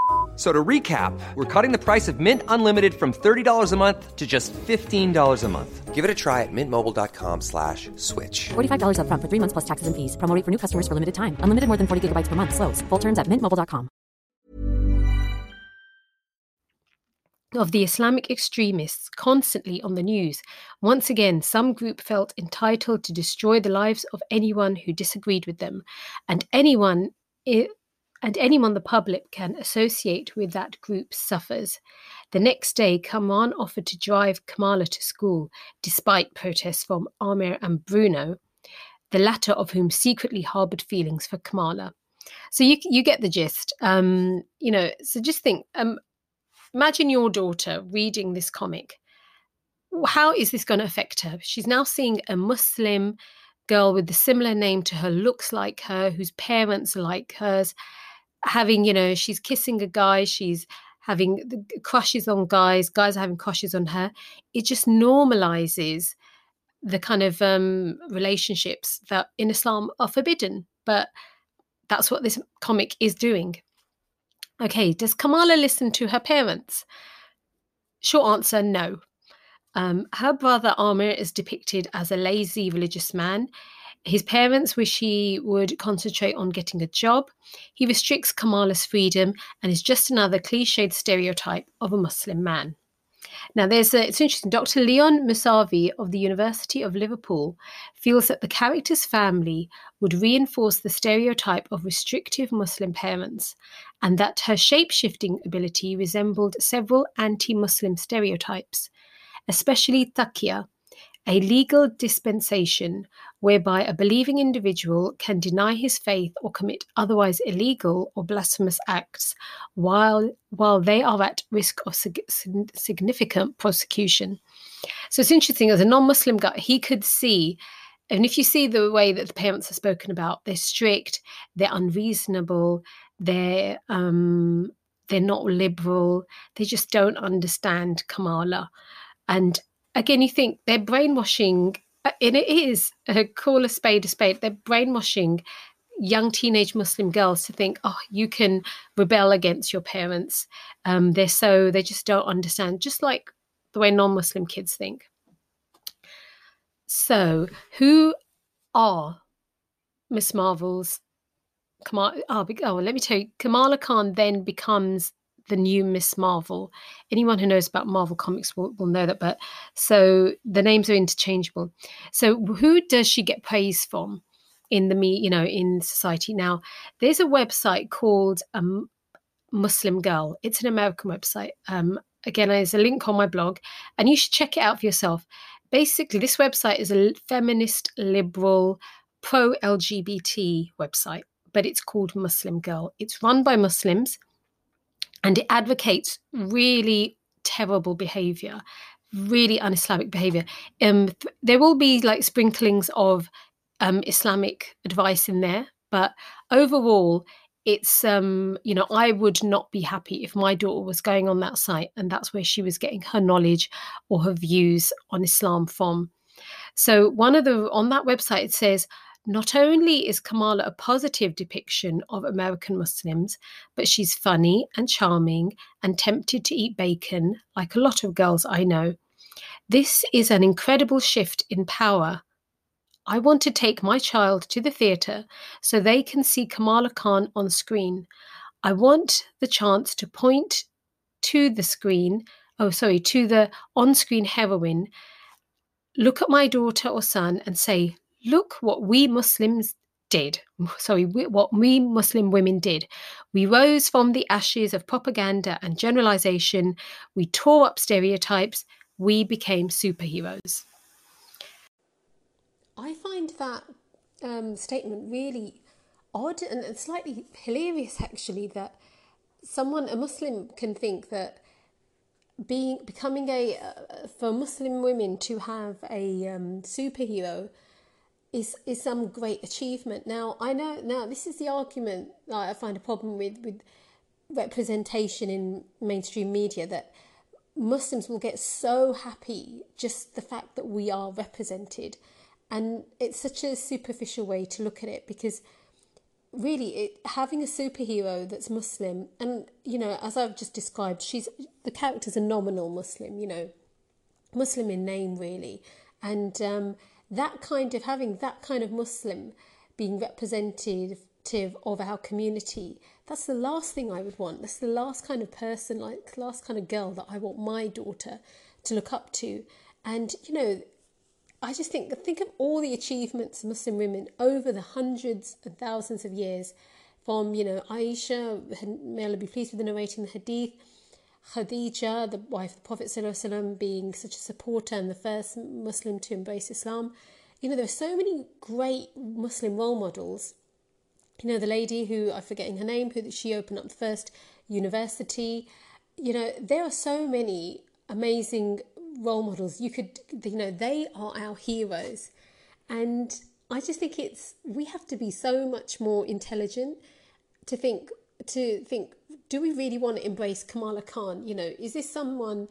So 0.35 0.51
to 0.51 0.63
recap, 0.63 1.13
we're 1.35 1.45
cutting 1.45 1.71
the 1.71 1.77
price 1.77 2.07
of 2.07 2.19
Mint 2.19 2.41
Unlimited 2.47 2.95
from 2.95 3.13
$30 3.13 3.73
a 3.73 3.75
month 3.75 4.15
to 4.15 4.25
just 4.25 4.53
$15 4.53 5.43
a 5.43 5.47
month. 5.47 5.93
Give 5.93 6.03
it 6.03 6.09
a 6.09 6.15
try 6.15 6.41
at 6.41 6.51
mintmobile.com 6.51 7.41
slash 7.41 7.91
switch. 7.95 8.49
$45 8.49 9.01
up 9.01 9.07
front 9.07 9.21
for 9.21 9.27
three 9.27 9.37
months 9.37 9.53
plus 9.53 9.65
taxes 9.65 9.85
and 9.85 9.95
fees. 9.95 10.17
Promo 10.17 10.43
for 10.43 10.49
new 10.49 10.57
customers 10.57 10.87
for 10.87 10.95
limited 10.95 11.13
time. 11.13 11.35
Unlimited 11.41 11.67
more 11.67 11.77
than 11.77 11.85
40 11.85 12.07
gigabytes 12.07 12.27
per 12.27 12.35
month. 12.35 12.55
Slows. 12.55 12.81
Full 12.89 12.97
terms 12.97 13.19
at 13.19 13.27
mintmobile.com. 13.27 13.89
Of 17.53 17.73
the 17.73 17.83
Islamic 17.83 18.31
extremists 18.31 19.09
constantly 19.09 19.81
on 19.81 19.95
the 19.95 20.03
news, 20.03 20.41
once 20.81 21.09
again, 21.09 21.41
some 21.41 21.73
group 21.73 21.99
felt 21.99 22.33
entitled 22.37 23.03
to 23.03 23.11
destroy 23.11 23.59
the 23.59 23.69
lives 23.69 24.05
of 24.13 24.23
anyone 24.31 24.77
who 24.77 24.93
disagreed 24.93 25.45
with 25.45 25.57
them, 25.57 25.83
and 26.29 26.45
anyone 26.53 27.09
and 28.21 28.37
anyone 28.37 28.73
the 28.73 28.81
public 28.81 29.31
can 29.31 29.55
associate 29.55 30.35
with 30.35 30.51
that 30.53 30.79
group 30.81 31.13
suffers. 31.13 31.79
The 32.31 32.39
next 32.39 32.73
day, 32.73 32.99
Kamran 32.99 33.53
offered 33.53 33.87
to 33.87 33.97
drive 33.97 34.45
Kamala 34.45 34.85
to 34.85 35.03
school, 35.03 35.49
despite 35.81 36.35
protests 36.35 36.83
from 36.83 37.07
Amir 37.19 37.57
and 37.61 37.85
Bruno, 37.85 38.35
the 39.11 39.19
latter 39.19 39.53
of 39.53 39.71
whom 39.71 39.89
secretly 39.89 40.41
harbored 40.41 40.81
feelings 40.83 41.25
for 41.25 41.37
Kamala. 41.37 41.93
So 42.51 42.63
you 42.63 42.77
you 42.83 43.03
get 43.03 43.21
the 43.21 43.29
gist. 43.29 43.73
Um, 43.81 44.43
you 44.59 44.71
know, 44.71 44.91
so 45.01 45.19
just 45.19 45.39
think. 45.39 45.65
Um, 45.75 45.99
imagine 46.73 47.09
your 47.09 47.29
daughter 47.29 47.83
reading 47.91 48.33
this 48.33 48.49
comic. 48.49 48.99
How 50.05 50.33
is 50.33 50.51
this 50.51 50.63
going 50.63 50.79
to 50.79 50.85
affect 50.85 51.19
her? 51.21 51.37
She's 51.41 51.67
now 51.67 51.83
seeing 51.83 52.21
a 52.29 52.37
Muslim 52.37 53.17
girl 53.67 53.93
with 53.93 54.09
a 54.09 54.13
similar 54.13 54.53
name 54.53 54.83
to 54.83 54.95
her, 54.95 55.09
looks 55.09 55.51
like 55.51 55.81
her, 55.81 56.11
whose 56.11 56.31
parents 56.31 56.95
are 56.95 57.01
like 57.01 57.33
hers, 57.33 57.73
having, 58.45 58.85
you 58.85 58.93
know, 58.93 59.15
she's 59.15 59.39
kissing 59.39 59.81
a 59.81 59.87
guy, 59.87 60.23
she's 60.23 60.67
having 61.01 61.39
crushes 61.83 62.27
on 62.27 62.45
guys, 62.47 62.89
guys 62.89 63.17
are 63.17 63.21
having 63.21 63.37
crushes 63.37 63.73
on 63.73 63.87
her. 63.87 64.11
It 64.53 64.65
just 64.65 64.85
normalizes 64.85 66.15
the 66.83 66.99
kind 66.99 67.23
of 67.23 67.41
um, 67.41 67.99
relationships 68.09 68.99
that 69.09 69.27
in 69.37 69.49
Islam 69.49 69.89
are 69.99 70.07
forbidden. 70.07 70.65
But 70.85 71.09
that's 71.89 72.09
what 72.09 72.23
this 72.23 72.39
comic 72.61 72.95
is 72.99 73.15
doing. 73.15 73.55
Okay, 74.61 74.93
does 74.93 75.13
Kamala 75.13 75.57
listen 75.57 75.91
to 75.91 76.07
her 76.07 76.19
parents? 76.19 76.85
Short 77.99 78.33
answer 78.33 78.61
no. 78.61 78.99
Um, 79.73 80.05
her 80.15 80.33
brother 80.33 80.75
Amir 80.77 81.11
is 81.11 81.31
depicted 81.31 81.87
as 81.93 82.11
a 82.11 82.17
lazy 82.17 82.69
religious 82.69 83.13
man. 83.13 83.47
His 84.03 84.23
parents 84.23 84.75
wish 84.75 84.97
he 84.97 85.39
would 85.43 85.77
concentrate 85.77 86.35
on 86.35 86.49
getting 86.49 86.81
a 86.81 86.87
job. 86.87 87.29
He 87.73 87.85
restricts 87.85 88.31
Kamala's 88.31 88.85
freedom 88.85 89.33
and 89.61 89.71
is 89.71 89.83
just 89.83 90.09
another 90.09 90.39
cliched 90.39 90.93
stereotype 90.93 91.65
of 91.81 91.93
a 91.93 91.97
Muslim 91.97 92.43
man. 92.43 92.75
Now, 93.53 93.67
there's 93.67 93.93
a, 93.93 94.07
it's 94.07 94.19
interesting. 94.19 94.49
Dr. 94.49 94.81
Leon 94.81 95.27
Moosavi 95.27 95.91
of 95.99 96.11
the 96.11 96.19
University 96.19 96.81
of 96.81 96.95
Liverpool 96.95 97.55
feels 97.95 98.27
that 98.27 98.41
the 98.41 98.47
character's 98.47 99.05
family 99.05 99.69
would 99.99 100.15
reinforce 100.15 100.79
the 100.79 100.89
stereotype 100.89 101.67
of 101.71 101.85
restrictive 101.85 102.51
Muslim 102.51 102.93
parents, 102.93 103.55
and 104.01 104.17
that 104.17 104.41
her 104.41 104.57
shape 104.57 104.89
shifting 104.89 105.39
ability 105.45 105.95
resembled 105.95 106.55
several 106.59 107.05
anti 107.17 107.53
Muslim 107.53 107.95
stereotypes, 107.95 108.89
especially 109.47 110.07
taqiyya, 110.07 110.67
a 111.27 111.39
legal 111.41 111.87
dispensation 111.97 113.07
whereby 113.41 113.83
a 113.83 113.93
believing 113.93 114.39
individual 114.39 115.13
can 115.19 115.39
deny 115.39 115.73
his 115.73 115.97
faith 115.97 116.31
or 116.41 116.51
commit 116.51 116.85
otherwise 116.95 117.39
illegal 117.41 118.11
or 118.15 118.23
blasphemous 118.23 118.79
acts 118.87 119.35
while 119.75 120.31
while 120.49 120.79
they 120.79 121.03
are 121.03 121.21
at 121.21 121.43
risk 121.51 121.81
of 121.85 121.95
sig- 121.95 122.23
significant 122.73 123.57
prosecution. 123.57 124.39
So 125.09 125.21
it's 125.21 125.31
interesting 125.31 125.69
as 125.69 125.81
a 125.81 125.85
non-Muslim 125.85 126.37
guy, 126.37 126.57
he 126.57 126.79
could 126.79 127.03
see 127.03 127.57
and 128.11 128.25
if 128.25 128.37
you 128.37 128.43
see 128.43 128.67
the 128.67 128.91
way 128.91 129.13
that 129.13 129.27
the 129.27 129.33
parents 129.33 129.71
are 129.71 129.75
spoken 129.75 130.11
about, 130.11 130.43
they're 130.43 130.57
strict, 130.57 131.21
they're 131.55 131.69
unreasonable, 131.71 132.83
they're 133.19 133.79
um, 133.87 134.69
they're 135.07 135.21
not 135.21 135.45
liberal, 135.45 136.23
they 136.55 136.65
just 136.65 136.91
don't 136.91 137.17
understand 137.17 138.03
Kamala. 138.07 138.69
And 139.29 139.59
again, 139.95 140.21
you 140.21 140.29
think 140.29 140.59
they're 140.65 140.77
brainwashing, 140.77 141.77
and 142.05 142.35
it 142.35 142.47
is 142.47 142.91
uh, 143.07 143.23
call 143.35 143.65
a 143.65 143.69
spade 143.69 144.05
a 144.05 144.07
spade. 144.07 144.41
They're 144.41 144.51
brainwashing 144.51 145.43
young 145.99 146.31
teenage 146.31 146.73
Muslim 146.73 147.11
girls 147.11 147.43
to 147.45 147.53
think, 147.53 147.79
oh, 147.83 147.97
you 148.09 148.27
can 148.27 148.63
rebel 148.97 149.31
against 149.31 149.71
your 149.71 149.81
parents. 149.81 150.47
Um, 150.85 151.11
they're 151.11 151.27
so 151.27 151.69
they 151.69 151.83
just 151.83 152.05
don't 152.05 152.25
understand, 152.25 152.81
just 152.81 153.03
like 153.03 153.29
the 153.73 153.79
way 153.79 153.91
non-Muslim 153.91 154.47
kids 154.47 154.75
think. 154.75 155.09
So, 156.87 157.47
who 157.77 158.15
are 158.73 159.21
Miss 160.09 160.33
Marvel's 160.33 160.99
Kamala? 161.85 162.21
Oh, 162.27 162.45
oh, 162.63 162.75
let 162.75 162.93
me 162.93 162.99
tell 162.99 163.17
you, 163.17 163.27
Kamala 163.39 163.77
Khan 163.77 164.13
then 164.13 164.43
becomes 164.43 165.13
the 165.51 165.57
new 165.57 165.83
Miss 165.83 166.17
Marvel. 166.17 166.71
Anyone 167.11 167.37
who 167.37 167.45
knows 167.45 167.67
about 167.67 167.85
Marvel 167.85 168.15
comics 168.15 168.55
will, 168.57 168.73
will 168.79 168.87
know 168.87 169.05
that. 169.05 169.19
But 169.19 169.37
so 169.75 170.31
the 170.43 170.63
names 170.63 170.89
are 170.89 170.95
interchangeable. 170.95 171.71
So 172.11 172.43
who 172.43 172.81
does 172.87 173.07
she 173.07 173.21
get 173.21 173.43
praise 173.43 173.85
from 173.85 174.23
in 174.71 174.87
the 174.87 174.95
me, 174.95 175.17
you 175.17 175.29
know, 175.29 175.43
in 175.43 175.81
society? 175.81 176.33
Now, 176.33 176.61
there's 176.99 177.19
a 177.19 177.25
website 177.25 177.91
called 177.91 178.41
um, 178.53 178.89
Muslim 179.51 180.01
Girl. 180.01 180.37
It's 180.41 180.61
an 180.61 180.67
American 180.67 181.11
website. 181.11 181.51
Um, 181.67 181.99
again, 182.25 182.47
there's 182.47 182.73
a 182.73 182.79
link 182.79 183.07
on 183.07 183.15
my 183.15 183.27
blog, 183.27 183.59
and 183.97 184.09
you 184.09 184.15
should 184.15 184.31
check 184.31 184.55
it 184.57 184.61
out 184.61 184.79
for 184.79 184.85
yourself. 184.85 185.27
Basically, 185.69 186.19
this 186.19 186.37
website 186.37 186.79
is 186.79 186.91
a 186.91 187.13
feminist, 187.27 187.91
liberal, 187.97 188.79
pro 189.21 189.53
LGBT 189.63 190.71
website, 190.79 191.23
but 191.53 191.65
it's 191.65 191.81
called 191.81 192.15
Muslim 192.15 192.61
Girl. 192.61 192.93
It's 192.99 193.21
run 193.21 193.43
by 193.43 193.57
Muslims 193.57 194.17
and 195.23 195.37
it 195.37 195.45
advocates 195.49 196.19
really 196.33 197.17
terrible 197.43 197.95
behavior 197.95 198.61
really 199.13 199.59
un-islamic 199.59 200.09
behavior. 200.09 200.45
Um, 200.81 201.09
there 201.43 201.59
will 201.59 201.75
be 201.75 202.01
like 202.01 202.23
sprinklings 202.23 202.89
of 202.95 203.29
um, 203.81 204.01
islamic 204.07 204.75
advice 204.85 205.27
in 205.27 205.41
there 205.41 205.67
But 205.91 206.11
overall, 206.51 207.25
it's 207.65 208.03
um 208.03 208.57
you 208.63 208.73
know 208.73 208.87
i 208.89 209.11
would 209.11 209.43
not 209.43 209.71
be 209.71 209.81
happy 209.81 210.23
if 210.23 210.35
my 210.35 210.55
daughter 210.55 210.83
was 210.83 210.99
going 210.99 211.29
on 211.29 211.39
that 211.41 211.59
site 211.59 211.89
and 211.95 212.09
that's 212.09 212.33
where 212.33 212.43
she 212.43 212.63
was 212.63 212.79
getting 212.79 213.03
her 213.03 213.21
knowledge 213.21 213.69
or 214.09 214.23
her 214.23 214.33
views 214.33 214.91
on 215.11 215.23
islam 215.23 215.67
from. 215.67 216.09
So 216.75 217.09
one 217.09 217.35
of 217.35 217.45
the 217.45 217.69
on 217.71 217.89
that 217.89 218.05
website 218.05 218.45
it 218.45 218.53
says 218.53 218.87
not 219.25 219.55
only 219.55 220.07
is 220.07 220.19
kamala 220.19 220.63
a 220.63 220.71
positive 220.71 221.35
depiction 221.35 222.01
of 222.09 222.23
american 222.23 222.77
muslims 222.77 223.37
but 223.75 223.87
she's 223.87 224.15
funny 224.15 224.67
and 224.77 224.89
charming 224.89 225.53
and 225.83 225.97
tempted 225.97 226.43
to 226.43 226.55
eat 226.55 226.75
bacon 226.77 227.35
like 227.55 227.75
a 227.75 227.79
lot 227.79 228.03
of 228.03 228.15
girls 228.15 228.45
i 228.49 228.63
know 228.63 228.93
this 229.69 230.03
is 230.13 230.31
an 230.31 230.43
incredible 230.43 230.99
shift 230.99 231.45
in 231.49 231.65
power 231.65 232.21
I 233.07 233.17
want 233.17 233.41
to 233.41 233.51
take 233.51 233.81
my 233.81 233.97
child 233.97 234.43
to 234.49 234.61
the 234.61 234.69
theatre 234.69 235.25
so 235.61 235.79
they 235.79 236.03
can 236.03 236.23
see 236.23 236.45
Kamala 236.45 236.91
Khan 236.91 237.31
on 237.35 237.49
screen. 237.49 238.07
I 238.63 238.73
want 238.73 239.27
the 239.39 239.47
chance 239.47 239.95
to 239.95 240.07
point 240.07 240.65
to 241.23 241.49
the 241.49 241.63
screen, 241.63 242.25
oh, 242.59 242.69
sorry, 242.69 242.99
to 242.99 243.27
the 243.27 243.49
on 243.75 243.95
screen 243.95 244.25
heroine, 244.25 244.87
look 245.97 246.21
at 246.21 246.29
my 246.29 246.47
daughter 246.47 246.89
or 246.89 247.01
son 247.01 247.41
and 247.45 247.57
say, 247.57 247.95
Look 248.25 248.57
what 248.61 248.83
we 248.83 249.07
Muslims 249.07 249.75
did. 250.09 250.41
Sorry, 250.77 251.05
what 251.05 251.53
we 251.53 251.79
Muslim 251.79 252.29
women 252.29 252.59
did. 252.59 252.87
We 253.33 253.47
rose 253.47 253.89
from 253.89 254.11
the 254.11 254.29
ashes 254.29 254.73
of 254.73 254.85
propaganda 254.85 255.57
and 255.63 255.79
generalization. 255.79 256.75
We 257.15 257.25
tore 257.25 257.65
up 257.65 257.79
stereotypes. 257.79 258.65
We 258.99 259.23
became 259.23 259.69
superheroes. 259.69 260.65
I 262.77 262.93
find 262.93 263.31
that 263.39 263.63
um, 264.23 264.55
statement 264.55 265.11
really 265.11 265.55
odd 266.13 266.41
and 266.43 266.77
slightly 266.77 267.25
hilarious, 267.33 268.01
actually, 268.01 268.47
that 268.47 268.75
someone, 269.43 269.89
a 269.89 269.95
Muslim, 269.95 270.49
can 270.55 270.75
think 270.75 271.09
that 271.09 271.37
being 272.47 272.79
becoming 272.85 273.29
a 273.29 273.57
uh, 273.57 274.07
for 274.07 274.31
Muslim 274.31 274.81
women 274.81 275.17
to 275.19 275.39
have 275.39 275.77
a 275.89 276.27
um, 276.27 276.61
superhero 276.63 277.49
is 278.33 278.55
is 278.65 278.81
some 278.81 279.07
great 279.07 279.43
achievement. 279.43 280.07
Now 280.07 280.37
I 280.39 280.53
know 280.53 280.81
now 280.81 281.05
this 281.05 281.27
is 281.27 281.37
the 281.37 281.49
argument 281.49 282.09
that 282.27 282.35
I 282.35 282.53
find 282.53 282.77
a 282.77 282.81
problem 282.81 283.17
with 283.17 283.39
with 283.43 283.61
representation 284.29 285.29
in 285.29 285.63
mainstream 285.81 286.31
media 286.31 286.65
that 286.67 286.93
Muslims 287.57 288.07
will 288.07 288.19
get 288.19 288.39
so 288.39 288.93
happy 288.93 289.63
just 289.75 290.15
the 290.15 290.21
fact 290.21 290.55
that 290.55 290.65
we 290.65 290.89
are 290.89 291.11
represented 291.11 291.97
and 292.49 292.83
it's 292.99 293.19
such 293.19 293.43
a 293.43 293.55
superficial 293.55 294.25
way 294.25 294.45
to 294.45 294.63
look 294.63 294.83
at 294.83 294.89
it 294.89 295.05
because 295.07 295.41
really 296.33 296.69
it, 296.69 296.97
having 297.05 297.41
a 297.41 297.45
superhero 297.45 298.27
that's 298.29 298.49
Muslim, 298.49 299.07
and 299.19 299.45
you 299.63 299.77
know, 299.77 299.97
as 300.01 300.17
I've 300.17 300.35
just 300.35 300.53
described, 300.53 301.01
she's 301.01 301.27
the 301.63 301.71
character's 301.71 302.17
a 302.17 302.21
nominal 302.21 302.69
Muslim, 302.69 303.17
you 303.17 303.27
know, 303.27 303.49
Muslim 304.33 304.69
in 304.69 304.85
name 304.85 305.17
really, 305.17 305.61
and 306.01 306.41
um, 306.41 306.75
that 307.11 307.41
kind 307.41 307.73
of 307.75 307.83
having 307.83 308.17
that 308.17 308.41
kind 308.41 308.63
of 308.63 308.71
Muslim 308.71 309.33
being 309.77 309.99
representative 309.99 310.97
of 311.63 311.79
our 311.79 311.97
community 311.97 312.79
that's 313.11 313.25
the 313.25 313.33
last 313.33 313.73
thing 313.73 313.91
I 313.91 314.01
would 314.01 314.17
want. 314.17 314.39
That's 314.39 314.57
the 314.57 314.67
last 314.67 315.05
kind 315.05 315.21
of 315.21 315.31
person 315.31 315.79
like 315.79 316.13
last 316.15 316.45
kind 316.45 316.57
of 316.57 316.69
girl 316.69 316.91
that 316.93 317.07
I 317.09 317.17
want 317.17 317.37
my 317.37 317.67
daughter 317.67 318.19
to 318.63 318.73
look 318.73 318.93
up 318.93 319.11
to. 319.13 319.43
And 319.83 320.15
you 320.23 320.33
know 320.33 320.61
I 321.41 321.53
just 321.53 321.73
think 321.73 321.91
think 322.05 322.21
of 322.21 322.29
all 322.37 322.61
the 322.61 322.73
achievements 322.73 323.43
of 323.43 323.49
Muslim 323.49 323.75
women 323.75 324.07
over 324.17 324.53
the 324.53 324.61
hundreds 324.61 325.35
and 325.43 325.57
thousands 325.57 326.05
of 326.05 326.13
years, 326.13 326.53
from 327.03 327.33
you 327.33 327.43
know 327.43 327.61
Aisha, 327.69 328.41
may 328.81 329.03
Allah 329.03 329.17
be 329.17 329.27
pleased 329.27 329.51
with 329.51 329.57
the 329.57 329.65
narrating 329.65 330.05
the 330.05 330.11
Hadith, 330.11 330.53
Khadija, 331.33 332.09
the 332.09 332.17
wife 332.17 332.51
of 332.51 332.55
the 332.55 332.67
Prophet 332.67 333.59
being 333.59 333.93
such 333.93 334.15
a 334.15 334.19
supporter 334.19 334.75
and 334.75 334.89
the 334.89 334.95
first 334.95 335.37
Muslim 335.37 335.99
to 335.99 336.13
embrace 336.13 336.51
Islam. 336.51 336.93
You 337.39 337.49
know 337.49 337.55
there 337.55 337.65
are 337.65 337.67
so 337.67 337.95
many 337.95 338.25
great 338.39 338.89
Muslim 338.95 339.55
role 339.55 339.79
models. 339.79 340.33
You 341.21 341.29
know 341.31 341.39
the 341.39 341.47
lady 341.47 341.85
who 341.85 342.11
I'm 342.11 342.21
forgetting 342.21 342.57
her 342.57 342.65
name, 342.65 342.91
who 342.91 343.11
she 343.11 343.33
opened 343.33 343.59
up 343.59 343.69
the 343.69 343.75
first 343.75 344.11
university. 344.47 345.47
You 345.97 346.13
know 346.13 346.31
there 346.41 346.63
are 346.63 346.71
so 346.71 347.07
many 347.07 347.61
amazing 347.87 348.61
role 348.99 349.23
models. 349.23 349.61
You 349.61 349.69
could, 349.71 349.99
you 350.23 350.37
know, 350.37 350.51
they 350.51 350.87
are 350.95 351.13
our 351.17 351.35
heroes. 351.35 352.11
And 352.69 353.13
I 353.49 353.59
just 353.59 353.79
think 353.79 353.99
it's, 353.99 354.35
we 354.43 354.65
have 354.65 354.87
to 354.87 354.97
be 354.97 355.11
so 355.11 355.47
much 355.47 355.79
more 355.79 356.05
intelligent 356.05 356.77
to 357.47 357.57
think, 357.57 357.89
to 358.27 358.63
think, 358.63 358.93
do 359.31 359.41
we 359.41 359.51
really 359.51 359.77
want 359.77 359.95
to 359.97 360.05
embrace 360.05 360.43
Kamala 360.43 360.81
Khan? 360.81 361.27
You 361.27 361.35
know, 361.35 361.49
is 361.57 361.73
this 361.73 361.89
someone 361.89 362.49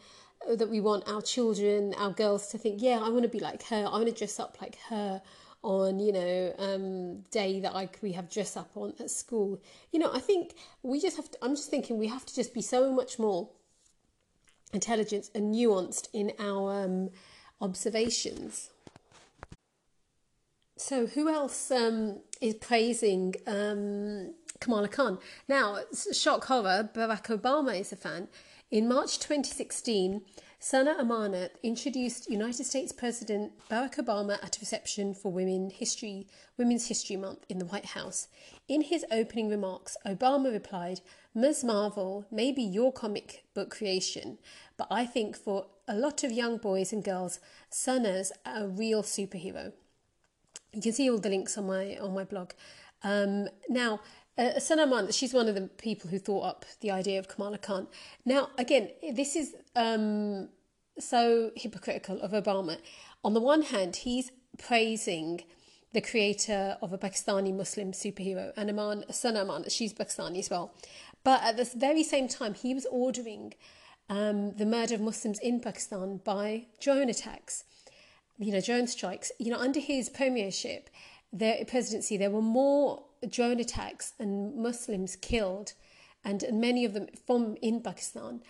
that 0.49 0.71
we 0.71 0.81
want 0.81 1.07
our 1.07 1.21
children, 1.21 1.95
our 1.99 2.11
girls 2.11 2.49
to 2.49 2.59
think, 2.59 2.81
yeah, 2.81 2.99
I 2.99 3.11
want 3.11 3.23
to 3.25 3.29
be 3.29 3.39
like 3.39 3.63
her, 3.65 3.85
I 3.87 3.91
want 3.91 4.07
to 4.07 4.13
dress 4.13 4.41
up 4.41 4.57
like 4.63 4.77
her 4.89 5.21
on 5.63 6.01
you 6.01 6.11
know 6.11 6.55
um 6.59 7.21
day 7.31 7.61
that 7.61 7.75
like 7.75 7.99
we 8.01 8.13
have 8.13 8.31
dress 8.31 8.57
up 8.57 8.71
on 8.77 8.95
at 8.99 9.11
school 9.11 9.61
you 9.93 10.01
know 10.01 10.11
i 10.15 10.19
think 10.19 10.55
we 10.83 10.99
just 10.99 11.19
have 11.19 11.31
to 11.31 11.37
i'm 11.43 11.55
just 11.55 11.69
thinking 11.69 11.99
we 11.99 12.07
have 12.07 12.25
to 12.25 12.35
just 12.35 12.55
be 12.55 12.63
so 12.63 12.91
much 12.91 13.19
more 13.19 13.47
intelligent 14.73 15.31
and 15.35 15.55
nuanced 15.55 16.09
in 16.13 16.33
our 16.39 16.85
um, 16.85 17.11
observations. 17.61 18.71
So, 20.77 21.07
who 21.07 21.29
else 21.29 21.71
um, 21.71 22.21
is 22.41 22.55
praising 22.55 23.35
um, 23.47 24.33
Kamala 24.61 24.89
Khan? 24.89 25.19
Now, 25.49 25.79
shock 26.13 26.45
horror, 26.45 26.91
Barack 26.95 27.27
Obama 27.35 27.81
is 27.81 27.93
a 27.93 27.97
fan. 27.97 28.29
In 28.71 28.87
March 28.87 29.19
2016, 29.19 30.21
Sana 30.59 30.97
Amanat 31.01 31.53
introduced 31.63 32.29
United 32.29 32.65
States 32.65 32.93
President 32.93 33.53
Barack 33.71 33.97
Obama 33.97 34.35
at 34.45 34.59
a 34.59 34.61
reception 34.61 35.15
for 35.15 35.33
Women 35.33 35.71
History, 35.71 36.27
Women's 36.59 36.89
History 36.89 37.17
Month 37.17 37.47
in 37.49 37.59
the 37.59 37.65
White 37.65 37.87
House. 37.87 38.29
In 38.69 38.83
his 38.83 39.07
opening 39.11 39.49
remarks, 39.49 39.97
Obama 40.07 40.53
replied, 40.53 41.01
Ms. 41.35 41.65
Marvel 41.65 42.27
may 42.31 42.53
be 42.53 42.63
your 42.63 42.93
comic 42.93 43.45
book 43.55 43.71
creation, 43.71 44.37
but 44.77 44.89
I 44.91 45.07
think 45.07 45.37
for 45.37 45.69
a 45.89 45.95
lot 45.95 46.23
of 46.23 46.33
young 46.33 46.59
boys 46.59 46.93
and 46.93 47.03
girls, 47.03 47.41
Sana's 47.71 48.31
a 48.45 48.69
real 48.69 49.03
superhero. 49.03 49.73
You 50.75 50.83
can 50.83 50.93
see 50.93 51.11
all 51.11 51.19
the 51.19 51.31
links 51.31 51.57
on 51.57 51.67
my 51.67 51.97
on 51.97 52.13
my 52.13 52.25
blog. 52.25 52.51
Um, 53.03 53.49
now, 53.69 54.01
uh, 54.41 54.59
Sana 54.59 54.87
Man, 54.87 55.13
she's 55.13 55.35
one 55.35 55.49
of 55.49 55.55
the 55.55 55.69
people 55.69 56.09
who 56.11 56.19
thought 56.19 56.45
up 56.45 56.65
the 56.81 56.91
idea 56.91 57.19
of 57.19 57.29
Kamala 57.29 57.59
Khan. 57.59 57.87
Now, 58.25 58.49
again, 58.57 58.89
this 59.13 59.37
is 59.37 59.55
um, 59.77 60.49
so 60.99 61.51
hypocritical 61.55 62.21
of 62.23 62.33
Obama. 62.33 62.79
On 63.23 63.35
the 63.35 63.41
one 63.41 63.63
hand, 63.63 63.97
he's 63.97 64.33
praising 64.59 65.43
the 65.93 66.01
creator 66.01 66.79
of 66.81 66.93
a 66.93 66.99
Pakistani 66.99 67.55
Muslim 67.55 67.93
superhero, 67.93 68.55
Anaman 68.55 69.13
Sana 69.13 69.43
Aman, 69.43 69.69
she's 69.69 69.93
Pakistani 69.93 70.39
as 70.39 70.49
well. 70.49 70.73
But 71.23 71.43
at 71.43 71.57
the 71.59 71.69
very 71.77 72.03
same 72.03 72.27
time, 72.27 72.55
he 72.55 72.73
was 72.73 72.87
ordering 72.91 73.53
um, 74.09 74.53
the 74.53 74.65
murder 74.65 74.95
of 74.95 75.03
Muslims 75.03 75.39
in 75.41 75.61
Pakistan 75.61 76.21
by 76.25 76.67
drone 76.81 77.11
attacks, 77.11 77.65
you 78.39 78.53
know, 78.53 78.61
drone 78.61 78.87
strikes. 78.87 79.31
You 79.39 79.51
know, 79.51 79.59
under 79.59 79.81
his 79.81 80.09
premiership, 80.09 80.89
their 81.31 81.63
presidency, 81.67 82.17
there 82.17 82.31
were 82.31 82.41
more 82.41 83.05
drone 83.29 83.61
attacks 83.61 84.15
and 84.19 84.57
Muslims 84.57 85.17
killed, 85.17 85.75
and, 86.25 86.45
many 86.53 86.85
of 86.85 86.93
them 86.93 87.09
from 87.27 87.57
in 87.63 87.81
Pakistan 87.81 88.43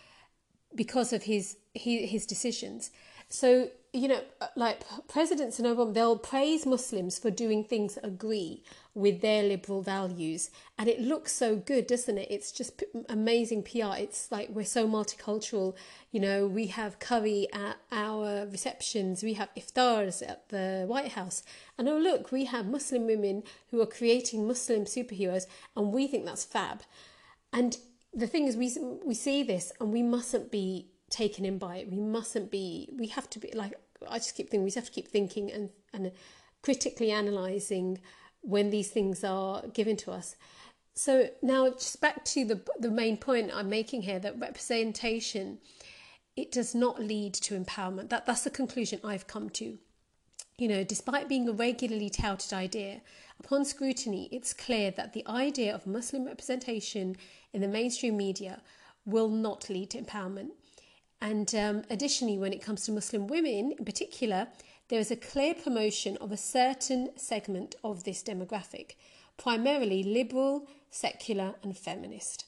because 0.74 1.12
of 1.12 1.24
his 1.24 1.56
his, 1.74 2.11
his 2.11 2.26
decisions. 2.26 2.90
So 3.28 3.70
you 3.92 4.07
know, 4.07 4.20
uh, 4.40 4.46
like 4.55 4.83
presidents 5.09 5.59
and 5.59 5.66
Obama, 5.66 5.92
they'll 5.92 6.18
praise 6.18 6.64
Muslims 6.64 7.18
for 7.18 7.31
doing 7.31 7.64
things 7.64 7.96
that 7.96 8.05
agree 8.05 8.62
with 8.94 9.20
their 9.20 9.42
liberal 9.42 9.83
values, 9.83 10.50
and 10.79 10.88
it 10.88 11.00
looks 11.00 11.33
so 11.33 11.57
good, 11.57 11.87
doesn't 11.87 12.18
it? 12.18 12.29
It's 12.31 12.53
just 12.53 12.85
amazing 13.09 13.64
PR. 13.64 13.96
It's 13.96 14.31
like 14.31 14.48
we're 14.50 14.64
so 14.64 14.87
multicultural. 14.87 15.74
You 16.12 16.20
know, 16.20 16.46
we 16.46 16.68
have 16.68 17.00
curry 17.00 17.48
at 17.53 17.79
our 17.90 18.46
receptions, 18.46 19.22
we 19.22 19.35
have 19.35 19.48
iftars 19.57 20.22
at 20.26 20.48
the 20.50 20.85
White 20.87 21.12
House, 21.12 21.42
and 21.76 21.88
oh 21.88 21.98
look, 21.98 22.31
we 22.31 22.44
have 22.44 22.66
Muslim 22.66 23.07
women 23.07 23.42
who 23.70 23.81
are 23.81 23.87
creating 23.87 24.46
Muslim 24.46 24.85
superheroes, 24.85 25.46
and 25.76 25.92
we 25.92 26.07
think 26.07 26.24
that's 26.26 26.44
fab. 26.44 26.83
And 27.53 27.76
the 28.14 28.29
thing 28.29 28.46
is, 28.46 28.57
we 28.57 28.72
we 29.05 29.14
see 29.14 29.42
this, 29.42 29.72
and 29.81 29.92
we 29.92 30.03
mustn't 30.03 30.53
be 30.53 30.89
taken 31.10 31.44
in 31.44 31.58
by 31.58 31.76
it. 31.78 31.90
We 31.90 31.98
mustn't 31.98 32.50
be. 32.50 32.88
We 32.98 33.08
have 33.08 33.28
to 33.30 33.38
be 33.38 33.52
like 33.54 33.74
I 34.08 34.18
just 34.18 34.36
keep 34.36 34.48
thinking. 34.48 34.64
We 34.64 34.70
have 34.72 34.86
to 34.86 34.92
keep 34.92 35.08
thinking 35.08 35.50
and 35.52 35.70
and 35.92 36.12
critically 36.62 37.10
analysing 37.10 37.98
when 38.42 38.70
these 38.70 38.88
things 38.90 39.22
are 39.24 39.66
given 39.68 39.96
to 39.98 40.12
us. 40.12 40.36
So 40.94 41.28
now, 41.42 41.70
just 41.70 42.00
back 42.00 42.24
to 42.26 42.44
the 42.44 42.60
the 42.78 42.90
main 42.90 43.16
point 43.16 43.50
I'm 43.54 43.68
making 43.68 44.02
here 44.02 44.18
that 44.20 44.38
representation 44.40 45.58
it 46.36 46.52
does 46.52 46.74
not 46.74 47.00
lead 47.00 47.34
to 47.34 47.58
empowerment. 47.58 48.08
That 48.08 48.26
that's 48.26 48.42
the 48.44 48.50
conclusion 48.50 49.00
I've 49.04 49.26
come 49.26 49.50
to. 49.50 49.78
you 50.60 50.68
know, 50.68 50.84
despite 50.84 51.26
being 51.28 51.48
a 51.48 51.52
regularly 51.52 52.10
touted 52.10 52.52
idea, 52.52 53.00
upon 53.42 53.64
scrutiny, 53.64 54.28
it's 54.30 54.52
clear 54.52 54.90
that 54.90 55.14
the 55.14 55.26
idea 55.26 55.74
of 55.74 55.86
Muslim 55.86 56.26
representation 56.26 57.16
in 57.54 57.62
the 57.62 57.68
mainstream 57.68 58.16
media 58.18 58.60
will 59.06 59.30
not 59.30 59.70
lead 59.70 59.88
to 59.90 60.02
empowerment. 60.02 60.50
And 61.20 61.54
um, 61.54 61.83
additionally, 61.90 62.38
when 62.38 62.52
it 62.52 62.62
comes 62.62 62.85
to 62.85 62.92
Muslim 62.92 63.26
women 63.26 63.72
in 63.78 63.85
particular, 63.85 64.48
there 64.88 64.98
is 64.98 65.11
a 65.11 65.16
clear 65.16 65.54
promotion 65.54 66.16
of 66.16 66.33
a 66.33 66.37
certain 66.37 67.11
segment 67.16 67.74
of 67.85 68.04
this 68.04 68.22
demographic, 68.22 68.92
primarily 69.37 70.02
liberal, 70.02 70.66
secular, 70.90 71.54
and 71.62 71.76
feminist, 71.76 72.46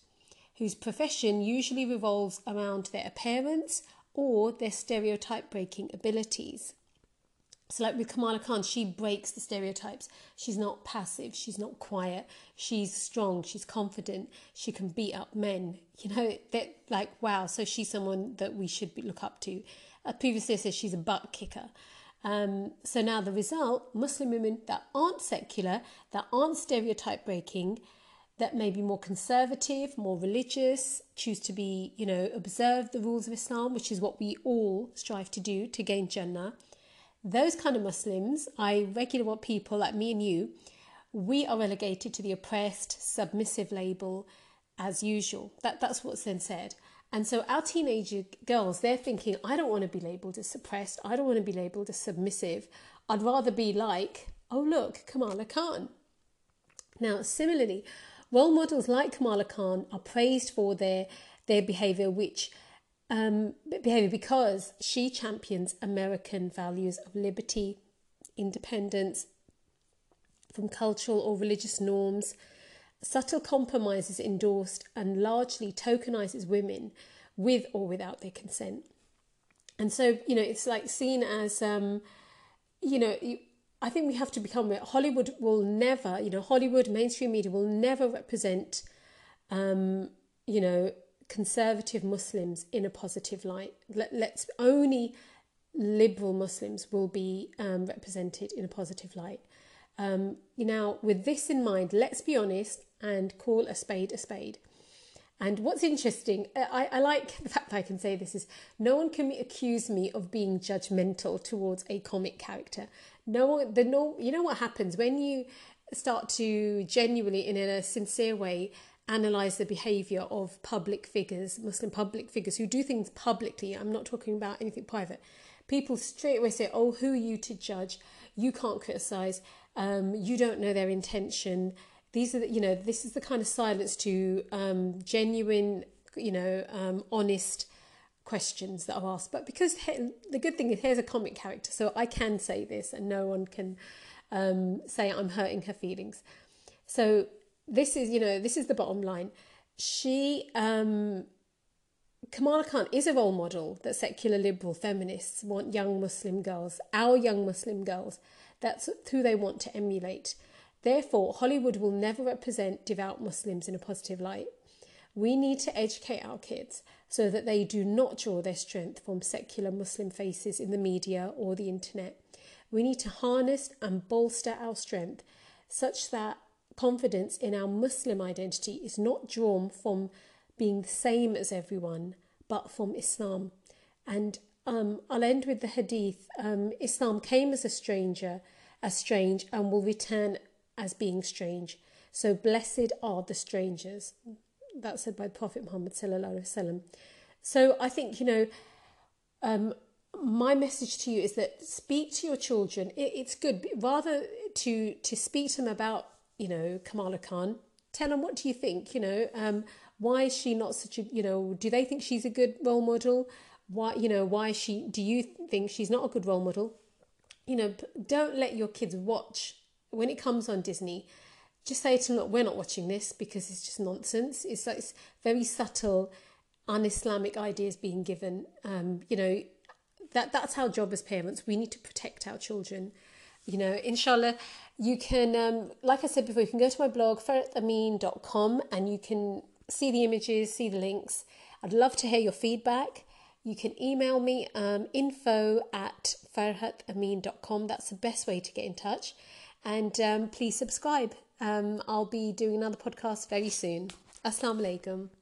whose 0.58 0.74
profession 0.74 1.42
usually 1.42 1.86
revolves 1.86 2.40
around 2.46 2.86
their 2.86 3.06
appearance 3.06 3.82
or 4.14 4.52
their 4.52 4.70
stereotype 4.70 5.50
breaking 5.50 5.90
abilities. 5.94 6.74
So, 7.72 7.84
like 7.84 7.96
with 7.96 8.08
Kamala 8.08 8.38
Khan, 8.38 8.62
she 8.62 8.84
breaks 8.84 9.30
the 9.30 9.40
stereotypes. 9.40 10.10
She's 10.36 10.58
not 10.58 10.84
passive, 10.84 11.34
she's 11.34 11.58
not 11.58 11.78
quiet, 11.78 12.28
she's 12.54 12.94
strong, 12.94 13.42
she's 13.42 13.64
confident, 13.64 14.28
she 14.52 14.72
can 14.72 14.88
beat 14.88 15.14
up 15.14 15.34
men. 15.34 15.78
You 16.00 16.14
know, 16.14 16.38
that 16.50 16.76
like, 16.90 17.10
wow, 17.22 17.46
so 17.46 17.64
she's 17.64 17.88
someone 17.88 18.34
that 18.36 18.54
we 18.54 18.66
should 18.66 18.90
look 19.02 19.24
up 19.24 19.40
to. 19.42 19.62
Uh, 20.04 20.12
previously, 20.12 20.54
I 20.54 20.58
said 20.58 20.74
she's 20.74 20.92
a 20.92 20.98
butt 20.98 21.32
kicker. 21.32 21.70
Um, 22.22 22.72
so 22.84 23.00
now 23.00 23.22
the 23.22 23.32
result 23.32 23.88
Muslim 23.94 24.32
women 24.32 24.58
that 24.66 24.82
aren't 24.94 25.22
secular, 25.22 25.80
that 26.12 26.26
aren't 26.30 26.58
stereotype 26.58 27.24
breaking, 27.24 27.78
that 28.38 28.54
may 28.54 28.68
be 28.68 28.82
more 28.82 28.98
conservative, 28.98 29.96
more 29.96 30.18
religious, 30.18 31.00
choose 31.16 31.40
to 31.40 31.54
be, 31.54 31.94
you 31.96 32.04
know, 32.04 32.28
observe 32.34 32.90
the 32.90 33.00
rules 33.00 33.26
of 33.26 33.32
Islam, 33.32 33.72
which 33.72 33.90
is 33.90 33.98
what 33.98 34.20
we 34.20 34.36
all 34.44 34.90
strive 34.94 35.30
to 35.30 35.40
do 35.40 35.66
to 35.68 35.82
gain 35.82 36.06
Jannah 36.06 36.52
those 37.24 37.54
kind 37.54 37.76
of 37.76 37.82
Muslims, 37.82 38.48
I 38.58 38.88
regularly 38.94 39.26
want 39.28 39.42
people 39.42 39.78
like 39.78 39.94
me 39.94 40.12
and 40.12 40.22
you, 40.22 40.50
we 41.12 41.46
are 41.46 41.58
relegated 41.58 42.14
to 42.14 42.22
the 42.22 42.32
oppressed, 42.32 43.14
submissive 43.14 43.70
label 43.70 44.26
as 44.78 45.02
usual. 45.02 45.52
That 45.62 45.80
that's 45.80 46.02
what's 46.02 46.24
then 46.24 46.40
said. 46.40 46.74
And 47.12 47.26
so 47.26 47.44
our 47.48 47.60
teenager 47.60 48.24
girls, 48.46 48.80
they're 48.80 48.96
thinking, 48.96 49.36
I 49.44 49.56
don't 49.56 49.68
want 49.68 49.82
to 49.82 49.88
be 49.88 50.00
labeled 50.00 50.38
as 50.38 50.48
suppressed. 50.48 50.98
I 51.04 51.14
don't 51.14 51.26
want 51.26 51.36
to 51.36 51.44
be 51.44 51.52
labeled 51.52 51.90
as 51.90 52.00
submissive. 52.00 52.68
I'd 53.08 53.22
rather 53.22 53.50
be 53.50 53.72
like, 53.72 54.28
oh 54.50 54.60
look, 54.60 55.02
Kamala 55.06 55.44
Khan. 55.44 55.90
Now, 56.98 57.22
similarly, 57.22 57.84
role 58.30 58.52
models 58.52 58.88
like 58.88 59.16
Kamala 59.16 59.44
Khan 59.44 59.86
are 59.92 59.98
praised 59.98 60.50
for 60.54 60.74
their 60.74 61.06
their 61.46 61.62
behavior, 61.62 62.10
which 62.10 62.50
um, 63.10 63.54
behavior 63.82 64.08
because 64.08 64.72
she 64.80 65.10
champions 65.10 65.74
American 65.82 66.50
values 66.50 66.98
of 66.98 67.14
liberty, 67.14 67.78
independence 68.36 69.26
from 70.52 70.68
cultural 70.68 71.20
or 71.20 71.36
religious 71.36 71.80
norms, 71.80 72.34
subtle 73.02 73.40
compromises 73.40 74.20
endorsed, 74.20 74.84
and 74.94 75.22
largely 75.22 75.72
tokenizes 75.72 76.46
women 76.46 76.92
with 77.36 77.66
or 77.72 77.86
without 77.88 78.20
their 78.20 78.30
consent. 78.30 78.84
And 79.78 79.92
so, 79.92 80.18
you 80.28 80.34
know, 80.34 80.42
it's 80.42 80.66
like 80.66 80.88
seen 80.88 81.22
as, 81.22 81.62
um, 81.62 82.02
you 82.80 82.98
know, 82.98 83.16
I 83.80 83.90
think 83.90 84.06
we 84.06 84.14
have 84.14 84.30
to 84.32 84.40
become 84.40 84.66
aware. 84.66 84.80
Hollywood 84.82 85.30
will 85.40 85.62
never, 85.62 86.20
you 86.20 86.30
know, 86.30 86.40
Hollywood 86.40 86.88
mainstream 86.88 87.32
media 87.32 87.50
will 87.50 87.66
never 87.66 88.08
represent, 88.08 88.82
um, 89.50 90.10
you 90.46 90.60
know, 90.60 90.92
conservative 91.32 92.04
Muslims 92.04 92.66
in 92.72 92.84
a 92.84 92.90
positive 92.90 93.44
light. 93.44 93.72
Let, 93.94 94.12
us 94.12 94.46
only 94.58 95.14
liberal 95.74 96.34
Muslims 96.34 96.92
will 96.92 97.08
be 97.08 97.48
um, 97.58 97.86
represented 97.86 98.52
in 98.52 98.66
a 98.66 98.68
positive 98.68 99.16
light. 99.16 99.40
Um, 99.98 100.36
now, 100.58 100.98
with 101.00 101.24
this 101.24 101.48
in 101.48 101.64
mind, 101.64 101.94
let's 101.94 102.20
be 102.20 102.36
honest 102.36 102.84
and 103.00 103.36
call 103.38 103.66
a 103.66 103.74
spade 103.74 104.12
a 104.12 104.18
spade. 104.18 104.58
And 105.40 105.58
what's 105.60 105.82
interesting, 105.82 106.46
uh, 106.54 106.66
I, 106.70 106.88
I, 106.92 107.00
like 107.00 107.38
the 107.42 107.48
fact 107.48 107.70
that 107.70 107.76
I 107.76 107.82
can 107.82 107.98
say 107.98 108.14
this 108.14 108.34
is 108.34 108.46
no 108.78 108.96
one 108.96 109.08
can 109.08 109.32
accuse 109.32 109.88
me 109.88 110.10
of 110.12 110.30
being 110.30 110.60
judgmental 110.60 111.42
towards 111.42 111.84
a 111.88 112.00
comic 112.00 112.38
character. 112.38 112.88
No 113.26 113.46
one, 113.46 113.72
the 113.72 113.84
no, 113.84 114.16
you 114.18 114.32
know 114.32 114.42
what 114.42 114.58
happens 114.58 114.98
when 114.98 115.16
you 115.16 115.46
start 115.94 116.28
to 116.28 116.84
genuinely, 116.84 117.46
in 117.46 117.56
a 117.56 117.82
sincere 117.82 118.36
way, 118.36 118.72
analyze 119.08 119.58
the 119.58 119.66
behavior 119.66 120.22
of 120.22 120.62
public 120.62 121.06
figures, 121.06 121.58
Muslim 121.58 121.90
public 121.90 122.30
figures 122.30 122.56
who 122.56 122.66
do 122.66 122.82
things 122.82 123.10
publicly. 123.10 123.74
I'm 123.74 123.92
not 123.92 124.04
talking 124.04 124.36
about 124.36 124.60
anything 124.60 124.84
private. 124.84 125.22
People 125.66 125.96
straight 125.96 126.38
away 126.38 126.50
say, 126.50 126.70
"Oh, 126.72 126.92
who 126.92 127.12
are 127.12 127.16
you 127.16 127.36
to 127.38 127.54
judge? 127.54 127.98
You 128.36 128.52
can't 128.52 128.80
criticize. 128.80 129.40
Um, 129.76 130.14
you 130.14 130.36
don't 130.36 130.60
know 130.60 130.72
their 130.72 130.88
intention." 130.88 131.74
These 132.12 132.34
are, 132.34 132.40
the, 132.40 132.48
you 132.48 132.60
know, 132.60 132.74
this 132.74 133.04
is 133.04 133.12
the 133.12 133.20
kind 133.22 133.40
of 133.40 133.48
silence 133.48 133.96
to 133.96 134.44
um, 134.52 135.00
genuine, 135.02 135.84
you 136.14 136.30
know, 136.30 136.64
um, 136.70 137.04
honest 137.10 137.66
questions 138.24 138.84
that 138.86 138.96
are 138.96 139.14
asked. 139.14 139.32
But 139.32 139.46
because 139.46 139.74
he, 139.78 140.10
the 140.30 140.38
good 140.38 140.58
thing 140.58 140.70
is, 140.70 140.80
here's 140.80 140.98
a 140.98 141.02
comic 141.02 141.34
character, 141.34 141.70
so 141.70 141.92
I 141.96 142.06
can 142.06 142.38
say 142.38 142.64
this, 142.64 142.92
and 142.92 143.08
no 143.08 143.26
one 143.26 143.46
can 143.46 143.76
um, 144.30 144.86
say 144.86 145.10
I'm 145.10 145.30
hurting 145.30 145.62
her 145.62 145.72
feelings. 145.72 146.22
So 146.86 147.26
this 147.72 147.96
is, 147.96 148.10
you 148.10 148.20
know, 148.20 148.38
this 148.38 148.56
is 148.56 148.66
the 148.66 148.74
bottom 148.74 149.02
line. 149.02 149.30
She, 149.78 150.50
um, 150.54 151.24
Kamala 152.30 152.64
Khan 152.64 152.86
is 152.92 153.06
a 153.06 153.14
role 153.14 153.32
model 153.32 153.80
that 153.82 153.96
secular 153.96 154.38
liberal 154.38 154.74
feminists 154.74 155.42
want 155.42 155.74
young 155.74 156.00
Muslim 156.00 156.42
girls, 156.42 156.80
our 156.92 157.16
young 157.16 157.46
Muslim 157.46 157.84
girls, 157.84 158.18
that's 158.60 158.88
who 159.10 159.22
they 159.22 159.34
want 159.34 159.58
to 159.62 159.76
emulate. 159.76 160.34
Therefore, 160.82 161.32
Hollywood 161.32 161.76
will 161.76 161.90
never 161.90 162.22
represent 162.22 162.84
devout 162.84 163.22
Muslims 163.22 163.68
in 163.68 163.74
a 163.74 163.78
positive 163.78 164.20
light. 164.20 164.46
We 165.14 165.34
need 165.34 165.58
to 165.60 165.76
educate 165.76 166.24
our 166.24 166.38
kids 166.38 166.82
so 167.08 167.30
that 167.30 167.46
they 167.46 167.64
do 167.64 167.84
not 167.84 168.18
draw 168.18 168.42
their 168.42 168.54
strength 168.54 169.04
from 169.04 169.22
secular 169.22 169.70
Muslim 169.70 170.10
faces 170.10 170.60
in 170.60 170.70
the 170.70 170.78
media 170.78 171.32
or 171.36 171.54
the 171.54 171.68
internet. 171.68 172.20
We 172.70 172.82
need 172.82 172.98
to 173.00 173.10
harness 173.10 173.70
and 173.80 174.08
bolster 174.08 174.56
our 174.60 174.76
strength 174.76 175.22
such 175.68 176.10
that 176.10 176.38
confidence 176.76 177.36
in 177.36 177.54
our 177.54 177.68
Muslim 177.68 178.20
identity 178.20 178.80
is 178.84 178.98
not 178.98 179.28
drawn 179.28 179.70
from 179.70 180.10
being 180.58 180.82
the 180.82 180.88
same 180.88 181.36
as 181.36 181.52
everyone, 181.52 182.14
but 182.48 182.70
from 182.70 182.94
Islam. 182.94 183.52
And 184.06 184.38
um, 184.66 185.00
I'll 185.10 185.24
end 185.24 185.44
with 185.46 185.60
the 185.60 185.66
hadith 185.66 186.28
um, 186.38 186.72
Islam 186.80 187.20
came 187.20 187.52
as 187.52 187.64
a 187.64 187.68
stranger, 187.68 188.40
as 188.82 188.96
strange, 188.96 189.46
and 189.52 189.70
will 189.70 189.82
return 189.82 190.38
as 190.78 190.94
being 190.94 191.22
strange. 191.22 191.78
So 192.12 192.34
blessed 192.34 192.92
are 193.02 193.22
the 193.22 193.34
strangers. 193.34 194.14
That's 194.78 195.04
said 195.04 195.16
by 195.16 195.28
Prophet 195.28 195.64
Muhammad. 195.64 195.96
So 197.42 197.76
I 197.80 197.88
think, 197.88 198.20
you 198.20 198.26
know, 198.26 198.46
um, 199.42 199.74
my 200.22 200.54
message 200.54 200.98
to 200.98 201.10
you 201.10 201.22
is 201.22 201.32
that 201.34 201.62
speak 201.64 202.12
to 202.14 202.26
your 202.26 202.36
children. 202.36 202.90
It, 202.96 203.12
it's 203.14 203.34
good 203.34 203.66
rather 203.76 204.22
to 204.54 204.94
to 204.94 205.16
speak 205.16 205.50
to 205.52 205.62
them 205.62 205.70
about 205.70 206.06
you 206.38 206.48
know, 206.48 206.80
Kamala 206.84 207.18
Khan. 207.18 207.56
Tell 207.92 208.08
them 208.08 208.22
what 208.22 208.36
do 208.36 208.48
you 208.48 208.54
think? 208.54 208.94
You 208.94 209.00
know, 209.00 209.28
um, 209.34 209.64
why 209.98 210.24
is 210.24 210.36
she 210.36 210.54
not 210.54 210.74
such 210.74 210.98
a 210.98 211.02
you 211.02 211.22
know? 211.22 211.56
Do 211.58 211.70
they 211.70 211.84
think 211.84 212.02
she's 212.02 212.24
a 212.24 212.30
good 212.30 212.56
role 212.64 212.80
model? 212.80 213.28
Why 213.68 213.94
you 213.94 214.08
know 214.08 214.24
why 214.24 214.52
she? 214.52 214.86
Do 214.90 215.02
you 215.02 215.22
think 215.50 215.70
she's 215.70 215.90
not 215.90 216.04
a 216.04 216.08
good 216.08 216.26
role 216.26 216.42
model? 216.42 216.74
You 217.46 217.56
know, 217.56 217.74
don't 218.06 218.36
let 218.36 218.56
your 218.56 218.68
kids 218.68 218.94
watch 218.94 219.56
when 219.90 220.08
it 220.08 220.20
comes 220.20 220.48
on 220.48 220.62
Disney. 220.62 221.06
Just 221.64 221.82
say 221.82 221.96
to 221.96 222.08
them, 222.08 222.16
look, 222.16 222.30
we're 222.30 222.44
not 222.44 222.56
watching 222.56 222.88
this 222.88 223.12
because 223.12 223.48
it's 223.50 223.64
just 223.64 223.78
nonsense. 223.78 224.44
It's 224.44 224.66
like 224.66 224.78
it's 224.78 224.94
very 225.22 225.44
subtle, 225.44 226.10
un-Islamic 226.66 227.36
ideas 227.36 227.76
being 227.76 228.02
given. 228.02 228.46
Um, 228.64 229.00
you 229.08 229.16
know, 229.16 229.42
that 230.12 230.32
that's 230.32 230.58
our 230.58 230.68
job 230.68 230.92
as 230.92 231.02
parents. 231.02 231.46
We 231.46 231.56
need 231.56 231.70
to 231.72 231.78
protect 231.78 232.26
our 232.26 232.38
children 232.38 232.92
you 233.44 233.58
know, 233.58 233.72
inshallah, 233.84 234.36
you 234.78 234.96
can, 234.96 235.36
um, 235.36 235.72
like 235.82 236.04
I 236.04 236.06
said 236.06 236.26
before, 236.26 236.42
you 236.42 236.48
can 236.48 236.58
go 236.58 236.68
to 236.68 236.80
my 236.80 236.88
blog, 236.88 237.20
farhatamin.com, 237.20 238.62
and 238.70 238.90
you 238.90 238.98
can 238.98 239.42
see 239.68 239.90
the 239.90 240.04
images, 240.04 240.54
see 240.54 240.68
the 240.68 240.78
links. 240.78 241.24
I'd 241.62 241.72
love 241.72 241.96
to 241.96 242.08
hear 242.08 242.20
your 242.20 242.32
feedback. 242.32 243.04
You 243.44 243.56
can 243.56 243.80
email 243.82 244.20
me 244.20 244.48
um, 244.54 244.86
info 244.92 245.62
at 245.72 246.14
farhatamin.com. 246.36 247.66
That's 247.66 247.90
the 247.90 247.96
best 247.96 248.26
way 248.26 248.40
to 248.40 248.52
get 248.52 248.64
in 248.64 248.74
touch. 248.74 249.14
And 249.64 249.98
um, 250.00 250.28
please 250.28 250.56
subscribe. 250.56 251.14
Um, 251.40 251.82
I'll 251.88 252.04
be 252.04 252.32
doing 252.32 252.56
another 252.56 252.76
podcast 252.76 253.28
very 253.28 253.48
soon. 253.48 253.90
Assalamu 254.24 254.80
alaikum. 254.80 255.21